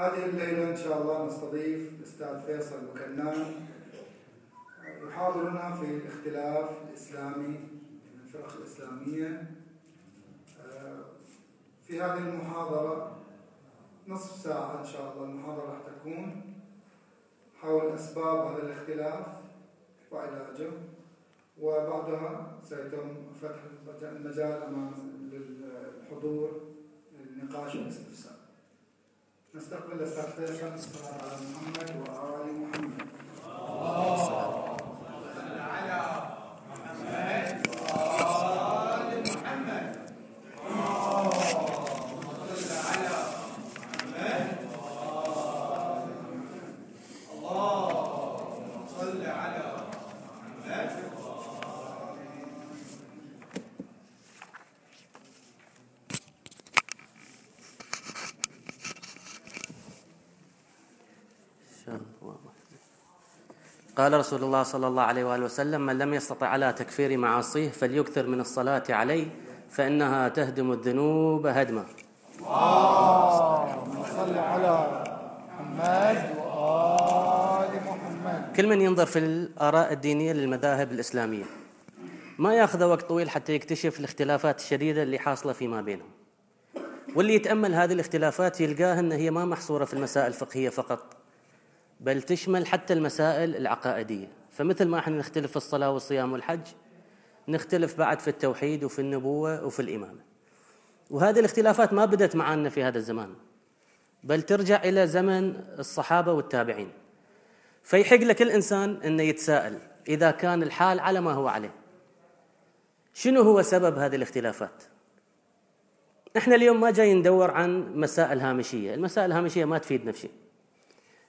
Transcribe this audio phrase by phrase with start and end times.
[0.00, 3.66] هذه الليلة إن شاء الله نستضيف الأستاذ فيصل بكنان
[5.08, 7.60] يحاضرنا في الاختلاف الإسلامي
[8.24, 9.50] الفرق الإسلامية.
[11.86, 13.16] في هذه المحاضرة
[14.08, 16.54] نصف ساعة إن شاء الله المحاضرة راح تكون
[17.60, 19.26] حول أسباب هذا الاختلاف
[20.12, 20.70] وعلاجه
[21.60, 24.92] وبعدها سيتم فتح المجال أمام
[25.32, 26.60] للحضور
[27.12, 28.39] للنقاش والإستفسار.
[29.54, 29.98] نستقبل
[30.36, 33.06] فيصل الصلاة على محمد وآل محمد.
[64.00, 68.26] قال رسول الله صلى الله عليه وآله وسلم من لم يستطع على تكفير معاصيه فليكثر
[68.26, 69.26] من الصلاة عليه
[69.70, 71.84] فإنها تهدم الذنوب هدما.
[72.38, 75.04] اللهم صل على
[75.48, 81.44] محمد وآل محمد كل من ينظر في الآراء الدينية للمذاهب الإسلامية
[82.38, 86.10] ما يأخذ وقت طويل حتى يكتشف الاختلافات الشديدة اللي حاصلة فيما بينهم.
[87.16, 91.19] واللي يتأمل هذه الاختلافات يلقاها إن هي ما محصورة في المسائل الفقهية فقط
[92.00, 94.28] بل تشمل حتى المسائل العقائدية.
[94.50, 96.60] فمثل ما إحنا نختلف في الصلاة والصيام والحج
[97.48, 100.20] نختلف بعد في التوحيد وفي النبوة وفي الإمامة.
[101.10, 103.34] وهذه الاختلافات ما بدت معنا في هذا الزمان
[104.24, 106.90] بل ترجع إلى زمن الصحابة والتابعين.
[107.82, 111.74] فيحق لكل إنسان إنه يتساءل إذا كان الحال على ما هو عليه.
[113.14, 114.82] شنو هو سبب هذه الاختلافات؟
[116.36, 118.94] إحنا اليوم ما جاي ندور عن مسائل هامشية.
[118.94, 120.30] المسائل الهامشية ما تفيدنا في شيء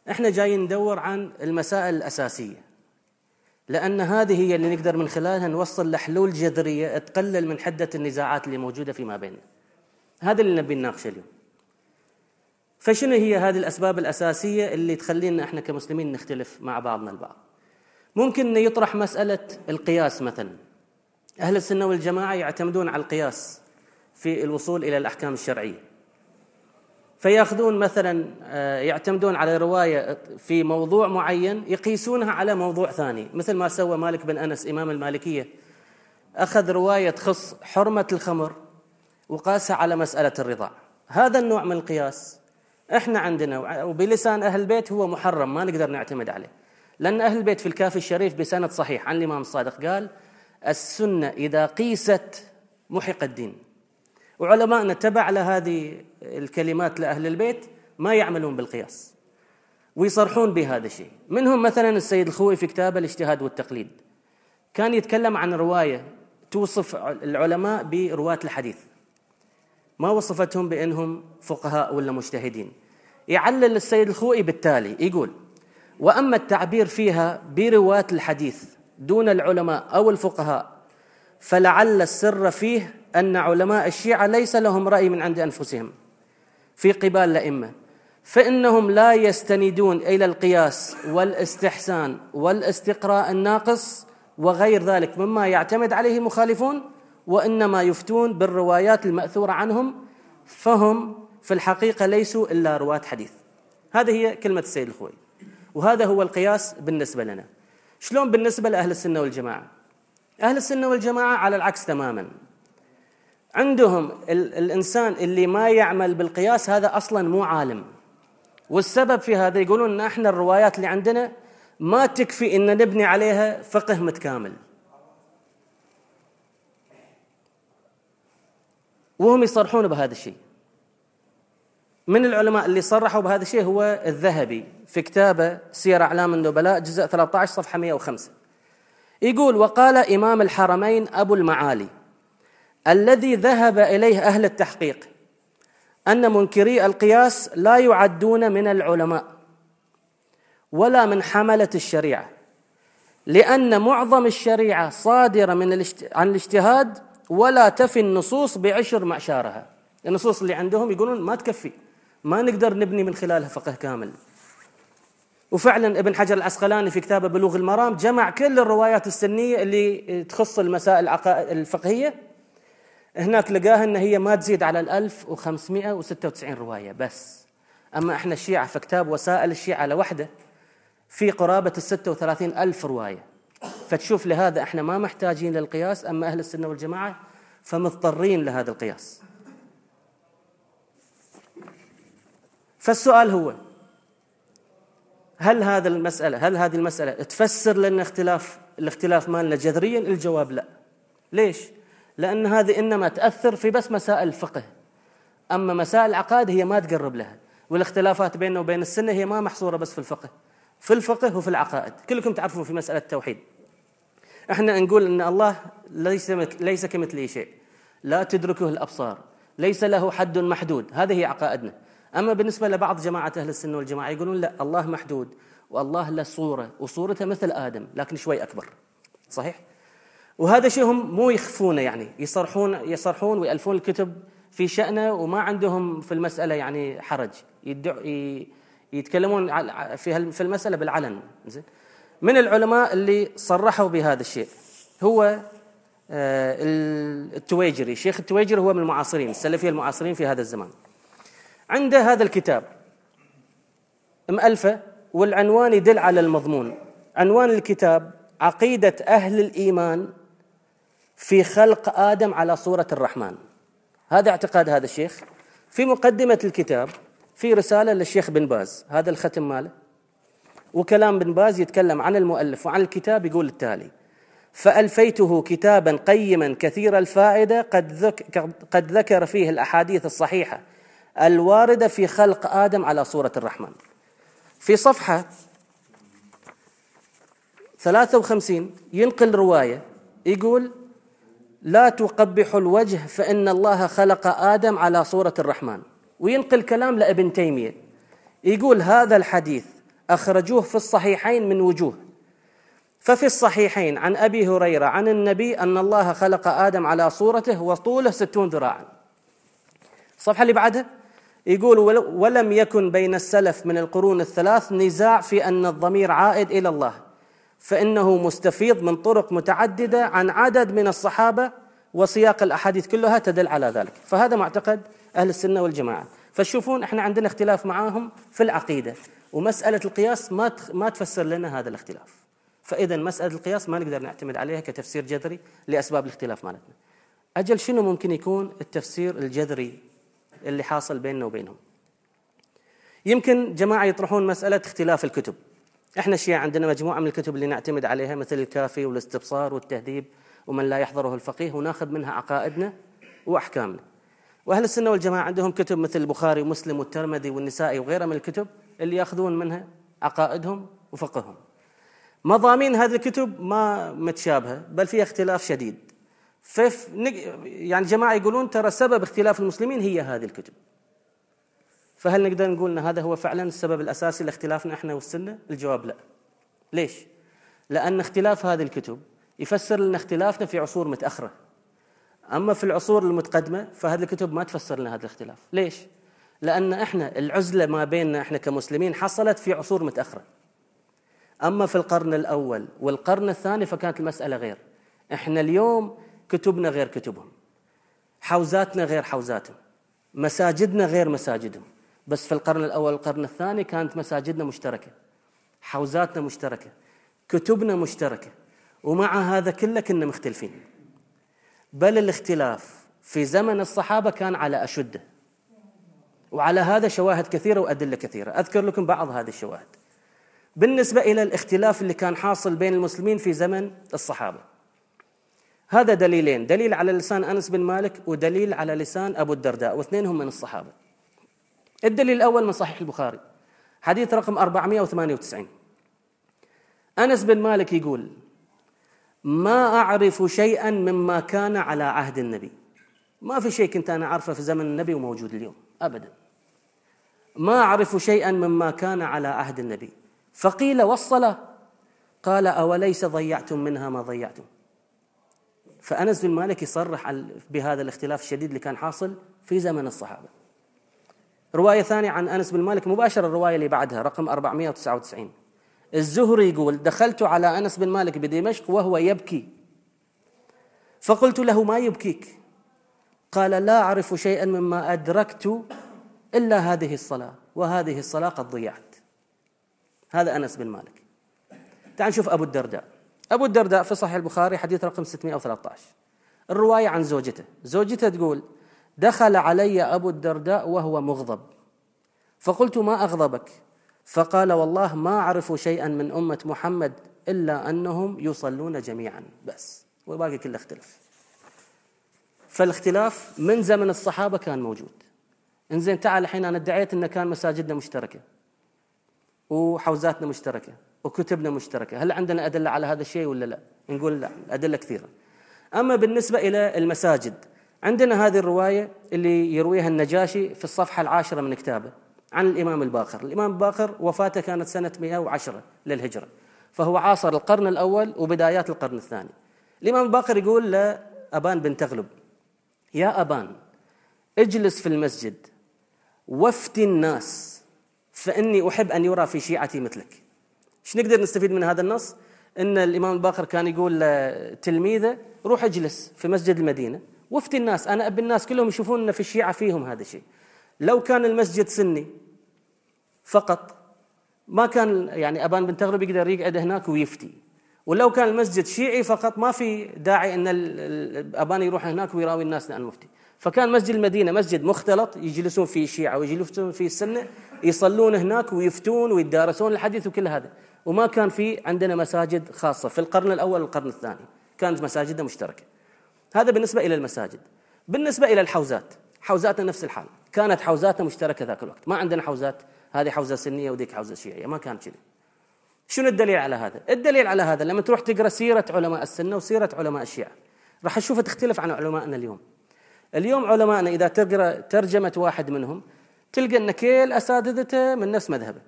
[0.09, 2.71] إحنا جايين ندور عن المسائل الأساسية
[3.69, 8.57] لأن هذه هي اللي نقدر من خلالها نوصل لحلول جذرية تقلل من حدة النزاعات اللي
[8.57, 9.41] موجودة فيما بيننا.
[10.19, 11.25] هذا اللي نبي نناقشه اليوم.
[12.79, 17.35] فشنو هي هذه الأسباب الأساسية اللي تخلينا إحنا كمسلمين نختلف مع بعضنا البعض؟
[18.16, 20.51] ممكن يطرح مسألة القياس مثلا.
[21.39, 23.62] أهل السنة والجماعة يعتمدون على القياس
[24.16, 25.91] في الوصول إلى الأحكام الشرعية.
[27.21, 28.25] فياخذون مثلا
[28.81, 33.27] يعتمدون على رواية في موضوع معين يقيسونها على موضوع ثاني.
[33.33, 35.47] مثل ما سوى مالك بن أنس إمام المالكية.
[36.35, 38.55] أخذ رواية تخص حرمة الخمر
[39.29, 40.71] وقاسها على مسألة الرضاع.
[41.07, 42.39] هذا النوع من القياس
[42.95, 46.51] إحنا عندنا وبلسان أهل البيت هو محرم ما نقدر نعتمد عليه.
[46.99, 50.09] لأن أهل البيت في الكافي الشريف بسند صحيح عن الإمام الصادق قال
[50.67, 52.45] السنة إذا قيست
[52.89, 53.70] محق الدين.
[54.41, 57.66] وعلماءنا تبع لهذه الكلمات لأهل البيت
[58.00, 59.13] ما يعملون بالقياس
[59.96, 61.12] ويصرحون بهذا الشيء.
[61.29, 63.88] منهم مثلا السيد الخوي في كتابه الاجتهاد والتقليد.
[64.74, 66.06] كان يتكلم عن رواية
[66.51, 68.78] توصف العلماء برواة الحديث.
[70.00, 72.72] ما وصفتهم بأنهم فقهاء ولا مجتهدين.
[73.28, 75.31] يعلل السيد الخوئي بالتالي يقول
[76.00, 78.63] وأما التعبير فيها برواة الحديث
[79.00, 80.72] دون العلماء أو الفقهاء
[81.40, 85.91] فلعل السر فيه أن علماء الشيعة ليس لهم رأي من عند أنفسهم
[86.75, 87.72] في قبال الأئمة.
[88.23, 94.07] فإنهم لا يستندون إلى القياس والإستحسان والاستقراء الناقص
[94.38, 96.81] وغير ذلك مما يعتمد عليه مخالفون
[97.27, 99.95] وإنما يفتون بالروايات المأثورة عنهم
[100.45, 103.31] فهم في الحقيقة ليسوا إلا رواة حديث.
[103.91, 105.13] هذه هي كلمة السيد الخوي
[105.75, 107.45] وهذا هو القياس بالنسبة لنا.
[108.00, 109.67] شلون بالنسبة لأهل السنة والجماعة؟
[110.41, 112.27] أهل السنة والجماعة على العكس تماما.
[113.56, 117.84] عندهم الإنسان اللي ما يعمل بالقياس هذا أصلا مو عالم.
[118.69, 121.31] والسبب في هذا يقولون أن إحنا الروايات اللي عندنا
[121.79, 124.53] ما تكفي أن نبني عليها فقه متكامل.
[129.19, 130.35] وهم يصرحون بهذا الشيء.
[132.07, 137.53] من العلماء اللي صرحوا بهذا الشيء هو الذهبي في كتابه سير أعلام النبلاء جزء 13
[137.53, 138.31] صفحة 105
[139.21, 141.88] يقول وقال إمام الحرمين أبو المعالي
[142.88, 145.10] الذي ذهب إليه أهل التحقيق
[146.07, 149.25] أن منكري القياس لا يعدون من العلماء
[150.72, 152.30] ولا من حملة الشريعة
[153.25, 155.86] لأن معظم الشريعة صادرة من.
[156.16, 156.98] عن الاجتهاد
[157.30, 159.66] ولا تفي النصوص بعشر معشارها
[160.06, 161.72] النصوص اللي عندهم يقولون ما تكفي
[162.24, 164.12] ما نقدر نبني من خلالها فقه كامل
[165.51, 171.07] وفعلا ابن حجر العسقلاني في كتابه بلوغ المرام جمع كل الروايات السنية اللي تخص المسائل
[171.27, 172.31] الفقهية
[173.16, 177.46] هناك لقاها إن هي ما تزيد على ال 1596 رواية بس.
[177.98, 180.30] أما إحنا الشيعة في كتاب وسائل الشيعة لوحده
[181.10, 183.25] في قرابة الستة وثلاثين ألف رواية.
[183.90, 187.19] فتشوف لهذا إحنا ما محتاجين للقياس أما أهل السنة والجماعة
[187.63, 189.22] فمضطرين لهذا القياس.
[192.80, 193.54] فالسؤال هو
[195.38, 200.66] هل هذا المسألة هل هذه المسألة تفسر لنا اختلاف الاختلاف مالنا جذريا؟ الجواب لا.
[201.31, 201.58] ليش؟
[202.21, 204.63] لأن هذه إنما تأثر في بس مسائل الفقه.
[205.51, 207.38] أما مسائل العقائد هي ما تقرب لها
[207.69, 210.29] والاختلافات بيننا وبين السنة هي ما محصورة بس في الفقه.
[210.79, 211.94] في الفقه وفي العقائد.
[212.09, 213.38] كلكم تعرفون في مسألة التوحيد.
[214.51, 215.56] إحنا نقول إن الله
[215.89, 217.47] ليس ليس كمثله شيء.
[218.03, 219.17] لا تدركه الأبصار.
[219.57, 220.85] ليس له حد محدود.
[220.94, 221.74] هذه هي عقائدنا.
[222.15, 225.35] أما بالنسبة لبعض جماعة أهل السنة والجماعة يقولون لا الله محدود
[225.69, 228.69] والله له صورة وصورته مثل آدم لكن شوي أكبر.
[229.29, 229.70] صحيح؟
[230.41, 234.13] وهذا شيء هم مو يخفونه يعني يصرحون يصرحون ويألفون الكتب
[234.51, 237.29] في شأنه وما عندهم في المسألة يعني حرج.
[238.93, 239.47] يتكلمون
[239.95, 241.19] في في المسألة بالعلن.
[241.47, 241.63] زين؟
[242.21, 244.47] من العلماء اللي صرحوا بهذا الشيء
[245.03, 245.39] هو
[246.11, 246.57] آه،
[247.35, 247.91] التويجري.
[247.91, 250.69] الشيخ التويجري هو من المعاصرين السلفية المعاصرين في هذا الزمان.
[251.69, 252.63] عنده هذا الكتاب.
[254.29, 254.79] مؤلفة
[255.13, 256.75] والعنوان يدل على المضمون.
[257.15, 258.11] عنوان الكتاب
[258.41, 260.07] عقيدة أهل الإيمان
[261.21, 263.35] في خلق آدم على صورة الرحمن.
[264.09, 265.19] هذا اعتقاد هذا الشيخ.
[265.69, 266.89] في مقدمة الكتاب
[267.35, 268.85] في رسالة للشيخ بن باز.
[268.89, 269.69] هذا الختم ماله.
[270.73, 273.91] وكلام بن باز يتكلم عن المؤلف وعن الكتاب يقول التالي
[274.53, 278.25] فألفيته كتابا قيما كثير الفائدة قد, ذك
[278.71, 280.62] قد ذكر فيه الأحاديث الصحيحة
[281.21, 283.71] الواردة في خلق آدم على صورة الرحمن.
[284.59, 285.25] في صفحة
[287.79, 289.81] 53 ينقل رواية
[290.25, 290.81] يقول
[291.62, 295.81] لا تقبح الوجه فإن الله خلق آدم على صورة الرحمن.
[296.19, 297.75] وينقل كلام لابن تيمية.
[298.44, 299.66] يقول هذا الحديث
[300.10, 301.94] أخرجوه في الصحيحين من وجوه.
[303.00, 308.50] ففي الصحيحين عن أبي هريرة عن النبي أن الله خلق آدم على صورته وطوله ستون
[308.50, 308.86] ذراعا.
[310.18, 310.86] الصفحة اللي بعدها
[311.46, 317.11] يقول ولم يكن بين السلف من القرون الثلاث نزاع في أن الضمير عائد إلى الله.
[317.62, 321.52] فإنه مستفيض من طرق متعددة عن عدد من الصحابة
[321.94, 323.94] وسياق الأحاديث كلها تدل على ذلك.
[324.06, 324.81] فهذا معتقد
[325.16, 326.08] أهل السنة والجماعة.
[326.34, 328.96] فتشوفون إحنا عندنا اختلاف معاهم في العقيدة
[329.34, 332.16] ومسألة القياس ما ما تفسر لنا هذا الاختلاف.
[332.63, 336.74] فإذا مسألة القياس ما نقدر نعتمد عليها كتفسير جذري لأسباب الاختلاف مالتنا.
[337.38, 339.80] أجل شنو ممكن يكون التفسير الجذري
[340.46, 341.56] اللي حاصل بيننا وبينهم؟
[343.06, 345.36] يمكن جماعة يطرحون مسألة اختلاف الكتب.
[345.99, 350.05] إحنا الشيعة عندنا مجموعة من الكتب اللي نعتمد عليها مثل الكافي والاستبصار والتهذيب
[350.47, 352.73] ومن لا يحضره الفقيه وناخذ منها عقائدنا
[353.25, 353.79] وأحكامنا.
[354.45, 358.47] وأهل السنة والجماعة عندهم كتب مثل البخاري ومسلم والترمذي والنسائي وغيرها من الكتب
[358.81, 359.67] اللي يأخذون منها
[360.01, 361.35] عقائدهم وفقههم.
[362.25, 365.91] مضامين هذه الكتب ما متشابهة بل فيها اختلاف شديد.
[366.41, 366.89] فف
[367.45, 370.53] يعني جماعة يقولون ترى سبب اختلاف المسلمين هي هذه الكتب.
[372.01, 375.95] فهل نقدر نقول إن هذا هو فعلا السبب الأساسي لاختلافنا إحنا والسنة؟ الجواب لا.
[376.74, 377.06] ليش؟
[377.69, 379.00] لأن اختلاف هذه الكتب
[379.39, 381.31] يفسر لنا اختلافنا في عصور متأخرة.
[382.33, 385.38] أما في العصور المتقدمة فهذه الكتب ما تفسر لنا هذا الاختلاف.
[385.53, 385.80] ليش؟
[386.42, 390.24] لأن إحنا العزلة ما بيننا إحنا كمسلمين حصلت في عصور متأخرة.
[391.43, 394.58] أما في القرن الأول والقرن الثاني فكانت المسألة غير.
[395.13, 395.98] إحنا اليوم
[396.29, 397.31] كتبنا غير كتبهم.
[398.22, 399.55] حوزاتنا غير حوزاتهم.
[400.13, 401.71] مساجدنا غير مساجدهم.
[402.08, 404.91] بس في القرن الأول والقرن الثاني كانت مساجدنا مشتركة
[405.62, 406.72] حوزاتنا مشتركة
[407.29, 408.31] كتبنا مشتركة
[408.84, 410.51] ومع هذا كله كنا مختلفين.
[411.74, 415.01] بل الاختلاف في زمن الصحابة كان على أشده.
[416.31, 418.31] وعلى هذا شواهد كثيرة وأدلة كثيرة.
[418.31, 419.67] أذكر لكم بعض هذه الشواهد.
[420.55, 424.39] بالنسبة إلى الاختلاف اللي كان حاصل بين المسلمين في زمن الصحابة.
[425.67, 430.27] هذا دليلين دليل على لسان أنس بن مالك ودليل على لسان أبو الدرداء واثنينهم من
[430.27, 430.70] الصحابة.
[431.83, 433.19] الدليل الأول من صحيح البخاري
[433.81, 435.47] حديث رقم 498
[437.00, 438.11] أنس بن مالك يقول
[439.23, 442.51] ما أعرف شيئا مما كان على عهد النبي.
[443.21, 446.13] ما في شيء كنت أنا أعرفه في زمن النبي وموجود اليوم أبدا.
[447.35, 449.89] ما أعرف شيئا مما كان على عهد النبي.
[450.33, 451.38] فقيل والصلاة.
[452.23, 454.43] قال أوليس ضيعتم منها ما ضيعتم.
[455.81, 460.40] فأنس بن مالك يصرح بهذا الاختلاف الشديد اللي كان حاصل في زمن الصحابة.
[461.55, 465.31] رواية ثانية عن أنس بن مالك مباشرة الرواية اللي بعدها رقم 499
[465.93, 469.50] الزهري يقول دخلت على أنس بن مالك بدمشق وهو يبكي.
[471.01, 472.39] فقلت له ما يبكيك؟
[473.31, 475.65] قال لا أعرف شيئا مما أدركت
[476.36, 478.96] إلا هذه الصلاة وهذه الصلاة قد ضيعت.
[480.10, 481.03] هذا أنس بن مالك.
[481.98, 482.84] تعال نشوف أبو الدرداء.
[483.31, 485.81] أبو الدرداء في صحيح البخاري حديث رقم 613
[486.50, 487.43] الرواية عن زوجته.
[487.63, 488.43] زوجته تقول
[488.98, 491.39] دخل علي أبو الدرداء وهو مغضب.
[492.39, 493.51] فقلت ما أغضبك؟
[494.05, 496.93] فقال والله ما أعرف شيئا من أمة محمد
[497.27, 499.24] إلا أنهم يصلون جميعا.
[499.45, 499.86] بس.
[500.07, 500.98] والباقي كله اختلف
[502.50, 505.03] فالاختلاف من زمن الصحابة كان موجود.
[505.71, 508.19] إنزين تعال الحين أنا ادعيت أن كان مساجدنا مشتركة.
[509.50, 510.74] وحوزاتنا مشتركة.
[511.03, 511.98] وكتبنا مشتركة.
[511.98, 514.31] هل عندنا أدلة على هذا الشيء ولا لا؟ نقول لا.
[514.50, 515.10] أدلة كثيرة.
[515.74, 517.45] أما بالنسبة إلى المساجد
[517.83, 521.91] عندنا هذه الرواية اللي يرويها النجاشي في الصفحة العاشرة من كتابه
[522.33, 526.27] عن الإمام الباقر الإمام الباقر وفاته كانت سنة 110 للهجرة
[526.71, 529.29] فهو عاصر القرن الأول وبدايات القرن الثاني.
[529.83, 532.05] الإمام الباقر يقول لأبان بن تغلب
[532.93, 533.55] يا أبان
[534.38, 535.35] اجلس في المسجد
[536.27, 537.61] وافتي الناس
[538.11, 540.23] فإني أحب أن يرى في شيعتي مثلك.
[540.85, 542.15] إيش نقدر نستفيد من هذا النص؟
[542.59, 547.00] إن الإمام الباقر كان يقول لتلميذه روح اجلس في مسجد المدينة.
[547.31, 547.88] وافتي الناس.
[547.88, 550.21] أنا أبي الناس كلهم يشوفون إن في الشيعه فيهم هذا الشيء.
[550.79, 552.07] لو كان المسجد سني
[553.23, 553.75] فقط
[554.47, 557.33] ما كان يعني أبان بن تغلب يقدر يقعد هناك ويفتي.
[557.85, 560.47] ولو كان المسجد شيعي فقط ما في داعي إن
[561.35, 563.07] أبان يروح هناك ويراوي الناس عن المفتي.
[563.38, 567.27] فكان مسجد المدينة مسجد مختلط يجلسون فيه الشيعه ويجلسون فيه السنة
[567.63, 570.50] يصلون هناك ويفتون ويدارسون الحديث وكل هذا.
[570.85, 574.25] وما كان في عندنا مساجد خاصة في القرن الأول والقرن الثاني.
[574.57, 575.63] كانت مساجدنا مشتركة.
[576.35, 577.39] هذا بالنسبة إلى المساجد.
[577.88, 580.05] بالنسبة إلى الحوزات حوزاتنا نفس الحال.
[580.31, 581.88] كانت حوزاتنا مشتركة ذاك الوقت.
[581.88, 582.61] ما عندنا حوزات
[582.91, 584.47] هذه حوزة سنية وذيك حوزة شيعية.
[584.47, 585.00] ما كان كذي.
[585.88, 590.03] شنو الدليل على هذا؟ الدليل على هذا لما تروح تقرأ سيرة علماء السنة وسيرة علماء
[590.03, 590.31] الشيعة.
[590.83, 592.39] راح تشوفها تختلف عن علمائنا اليوم.
[593.15, 595.83] اليوم علمائنا إذا تقرأ ترجمة واحد منهم
[596.33, 598.61] تلقى إن كل أساتذته من نفس مذهبه.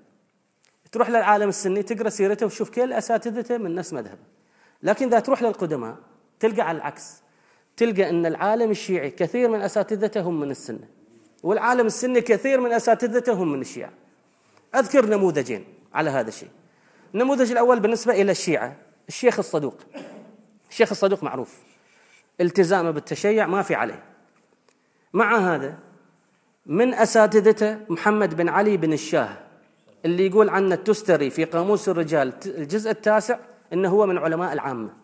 [0.92, 4.24] تروح للعالم السني تقرأ سيرته وتشوف كل أساتذته من نفس مذهبه.
[4.84, 5.96] لكن إذا تروح للقدماء
[6.40, 7.23] تلقى على العكس.
[7.78, 10.88] تلقى أن العالم الشيعي كثير من اساتذته هم من السنة
[11.44, 13.92] والعالم السني كثير من اساتذته هم من الشيعة.
[14.76, 16.50] أذكر نموذجين على هذا الشيء.
[17.14, 18.76] النموذج الأول بالنسبة إلى الشيعة
[19.08, 19.78] الشيخ الصدوق.
[20.70, 21.58] الشيخ الصدوق معروف.
[22.42, 24.04] التزامه بالتشيع ما في عليه.
[25.14, 25.78] مع هذا
[26.66, 29.38] من أساتذته محمد بن علي بن الشاه
[30.06, 33.40] اللي يقول عنه التستري في قاموس الرجال الجزء التاسع
[33.74, 35.03] إنه هو من علماء العامة.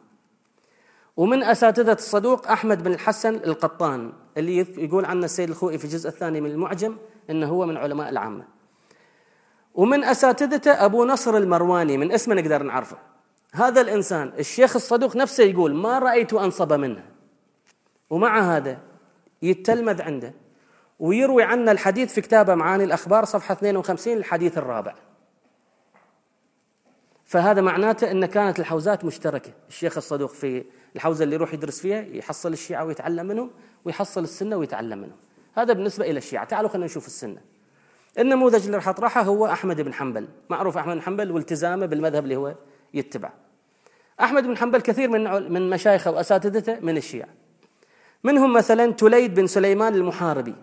[1.19, 6.41] ومن أساتذة الصدوق أحمد بن الحسن القطان اللي يقول عنه السيد الخوئي في الجزء الثاني
[6.41, 6.97] من المعجم
[7.29, 8.47] إنه هو من علماء العامة.
[9.73, 12.97] ومن اساتذته أبو نصر المرواني من اسمه نقدر نعرفه.
[13.53, 17.03] هذا الإنسان الشيخ الصدوق نفسه يقول ما رأيت أنصب منه.
[18.09, 18.79] ومع هذا
[19.41, 20.33] يتلمذ عنده
[20.99, 24.95] ويروي عنا الحديث في كتابه معاني الأخبار صفحة 52 الحديث الرابع.
[27.25, 30.63] فهذا معناته أن كانت الحوزات مشتركة الشيخ الصدوق في
[30.95, 33.51] الحوزة اللي يروح يدرس فيها يحصل الشيعة ويتعلم منهم
[33.85, 35.17] ويحصل السنة ويتعلم منهم
[35.55, 36.45] هذا بالنسبة إلى الشيعة.
[36.45, 37.41] تعالوا خلينا نشوف السنة.
[38.19, 40.27] النموذج اللي راح أطرحه هو أحمد بن حنبل.
[40.49, 42.55] معروف أحمد بن حنبل والتزامه بالمذهب اللي هو
[42.93, 43.31] يتبع
[44.21, 47.29] أحمد بن حنبل كثير من من مشايخه وأساتذته من الشيعة.
[48.23, 50.55] منهم مثلا تليد بن سليمان المحاربي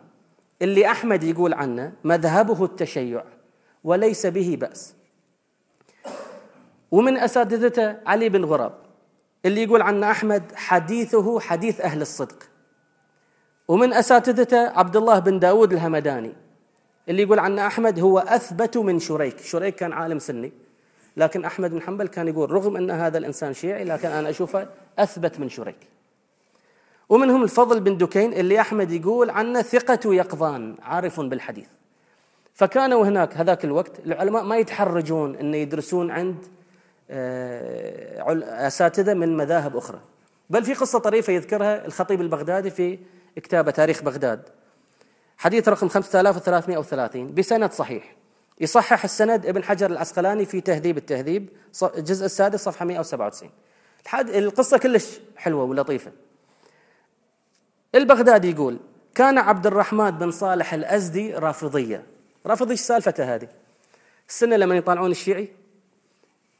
[0.62, 3.24] اللي أحمد يقول عنه مذهبه التشيع
[3.84, 4.94] وليس به بأس.
[6.90, 8.85] ومن أساتذته علي بن غراب.
[9.44, 12.42] اللي يقول عنه أحمد حديثه حديث أهل الصدق.
[13.68, 16.32] ومن أساتذته عبد الله بن داود الهمداني
[17.08, 19.40] اللي يقول عنه أحمد هو أثبت من شريك.
[19.40, 20.52] شريك كان عالم سني
[21.16, 25.40] لكن أحمد بن حنبل كان يقول رغم أن هذا الإنسان شيعي لكن أنا أشوفه أثبت
[25.40, 25.78] من شريك.
[27.08, 31.66] ومنهم الفضل بن دكين اللي أحمد يقول عنه ثقة يقظان عارف بالحديث.
[32.54, 36.36] فكانوا هناك هذاك الوقت العلماء ما يتحرجون أن يدرسون عند
[37.10, 40.00] أساتذة من مذاهب أخرى.
[40.50, 42.98] بل في قصة طريفة يذكرها الخطيب البغدادي في
[43.36, 44.42] كتابه تاريخ بغداد.
[45.38, 48.16] حديث رقم 5330 بسند صحيح.
[48.60, 51.48] يصحح السند ابن حجر العسقلاني في تهذيب التهذيب
[51.82, 53.50] الجزء السادس صفحة 197
[54.14, 56.12] القصة كلش حلوة ولطيفة.
[57.94, 58.78] البغدادي يقول
[59.14, 62.02] كان عبد الرحمن بن صالح الأزدي رافضية.
[62.46, 63.48] رافضي إيش سالفته هذه؟
[64.28, 65.48] السنة لما يطالعون الشيعي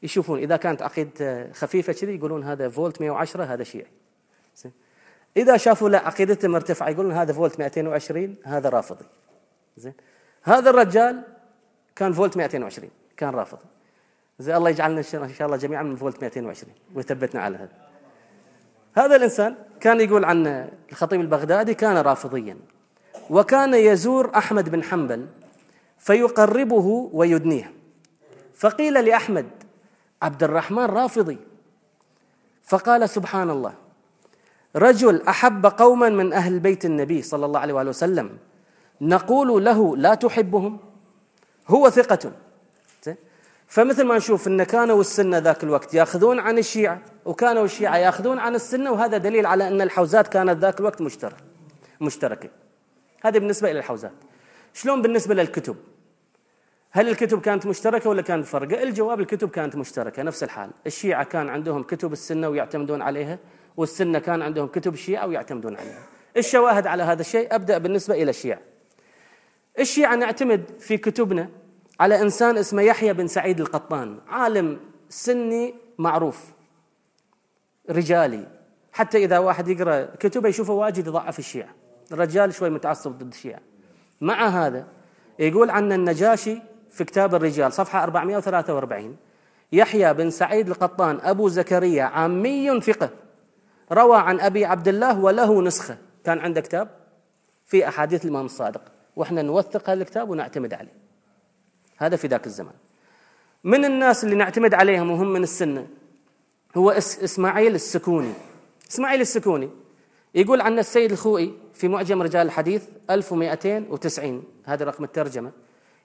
[0.03, 0.39] يشوفون.
[0.39, 3.87] إذا كانت عقيدته خفيفة كذي يقولون هذا فولت 110 هذا شيعي.
[5.37, 9.05] إذا شافوا لا عقيدته مرتفعة يقولون هذا فولت 220 هذا رافضي.
[9.77, 9.93] زين.
[10.43, 11.23] هذا الرجال
[11.95, 13.65] كان فولت 220 كان رافضي.
[14.39, 17.73] زين الله يجعلنا إن شاء الله جميعا من فولت 220 ويثبتنا على هذا.
[18.95, 22.57] هذا الإنسان كان يقول عن الخطيب البغدادي كان رافضيا
[23.29, 25.27] وكان يزور أحمد بن حنبل
[25.97, 27.73] فيقربه ويدنيه.
[28.55, 29.45] فقيل لأحمد
[30.21, 31.37] عبد الرحمن رافضي.
[32.63, 33.73] فقال سبحان الله
[34.75, 38.37] رجل أحب قوما من أهل بيت النبي صلى الله عليه وآله وسلم
[39.01, 40.79] نقول له لا تحبهم؟
[41.67, 42.31] هو ثقة.
[43.67, 48.55] فمثل ما نشوف إن كانوا السنة ذاك الوقت يأخذون عن الشيعة وكانوا الشيعة يأخذون عن
[48.55, 51.43] السنة وهذا دليل على إن الحوزات كانت ذاك الوقت مشتركه
[52.01, 52.49] مشتركة.
[53.21, 54.11] هذه بالنسبة إلى الحوزات.
[54.73, 55.75] شلون بالنسبة للكتب؟
[56.97, 60.69] هل الكتب كانت مشتركة ولا كانت فرقه الجواب الكتب كانت مشتركة نفس الحال.
[60.87, 63.39] الشيعة كان عندهم كتب السنة ويعتمدون عليها
[63.77, 66.03] والسنة كان عندهم كتب الشيعة ويعتمدون عليها.
[66.37, 68.59] الشواهد على هذا الشيء أبدأ بالنسبة إلى الشيعة.
[69.79, 71.49] الشيعة نعتمد في كتبنا
[71.99, 76.45] على إنسان اسمه يحيى بن سعيد القطان عالم سني معروف
[77.89, 78.47] رجالي.
[78.93, 81.69] حتى إذا واحد يقرأ كتبه يشوفه واجد يضعف الشيعة.
[82.11, 83.61] الرجال شوي متعصب ضد الشيعة.
[84.21, 84.87] مع هذا
[85.39, 89.17] يقول عن النجاشي في كتاب الرجال صفحة 443
[89.71, 93.09] يحيى بن سعيد القطان أبو زكريا عامي فقه.
[93.91, 95.97] روى عن أبي عبد الله وله نسخة.
[96.23, 96.89] كان عنده كتاب
[97.65, 98.81] في أحاديث الإمام الصادق.
[99.15, 100.93] وإحنا نوثق هذا الكتاب ونعتمد عليه.
[101.97, 102.73] هذا في ذاك الزمان
[103.63, 105.87] من الناس اللي نعتمد عليهم وهم من السنة
[106.77, 108.33] هو إسماعيل السكوني.
[108.91, 109.69] إسماعيل السكوني
[110.35, 115.51] يقول عن السيد الخوئي في معجم رجال الحديث 1290 هذا رقم الترجمة.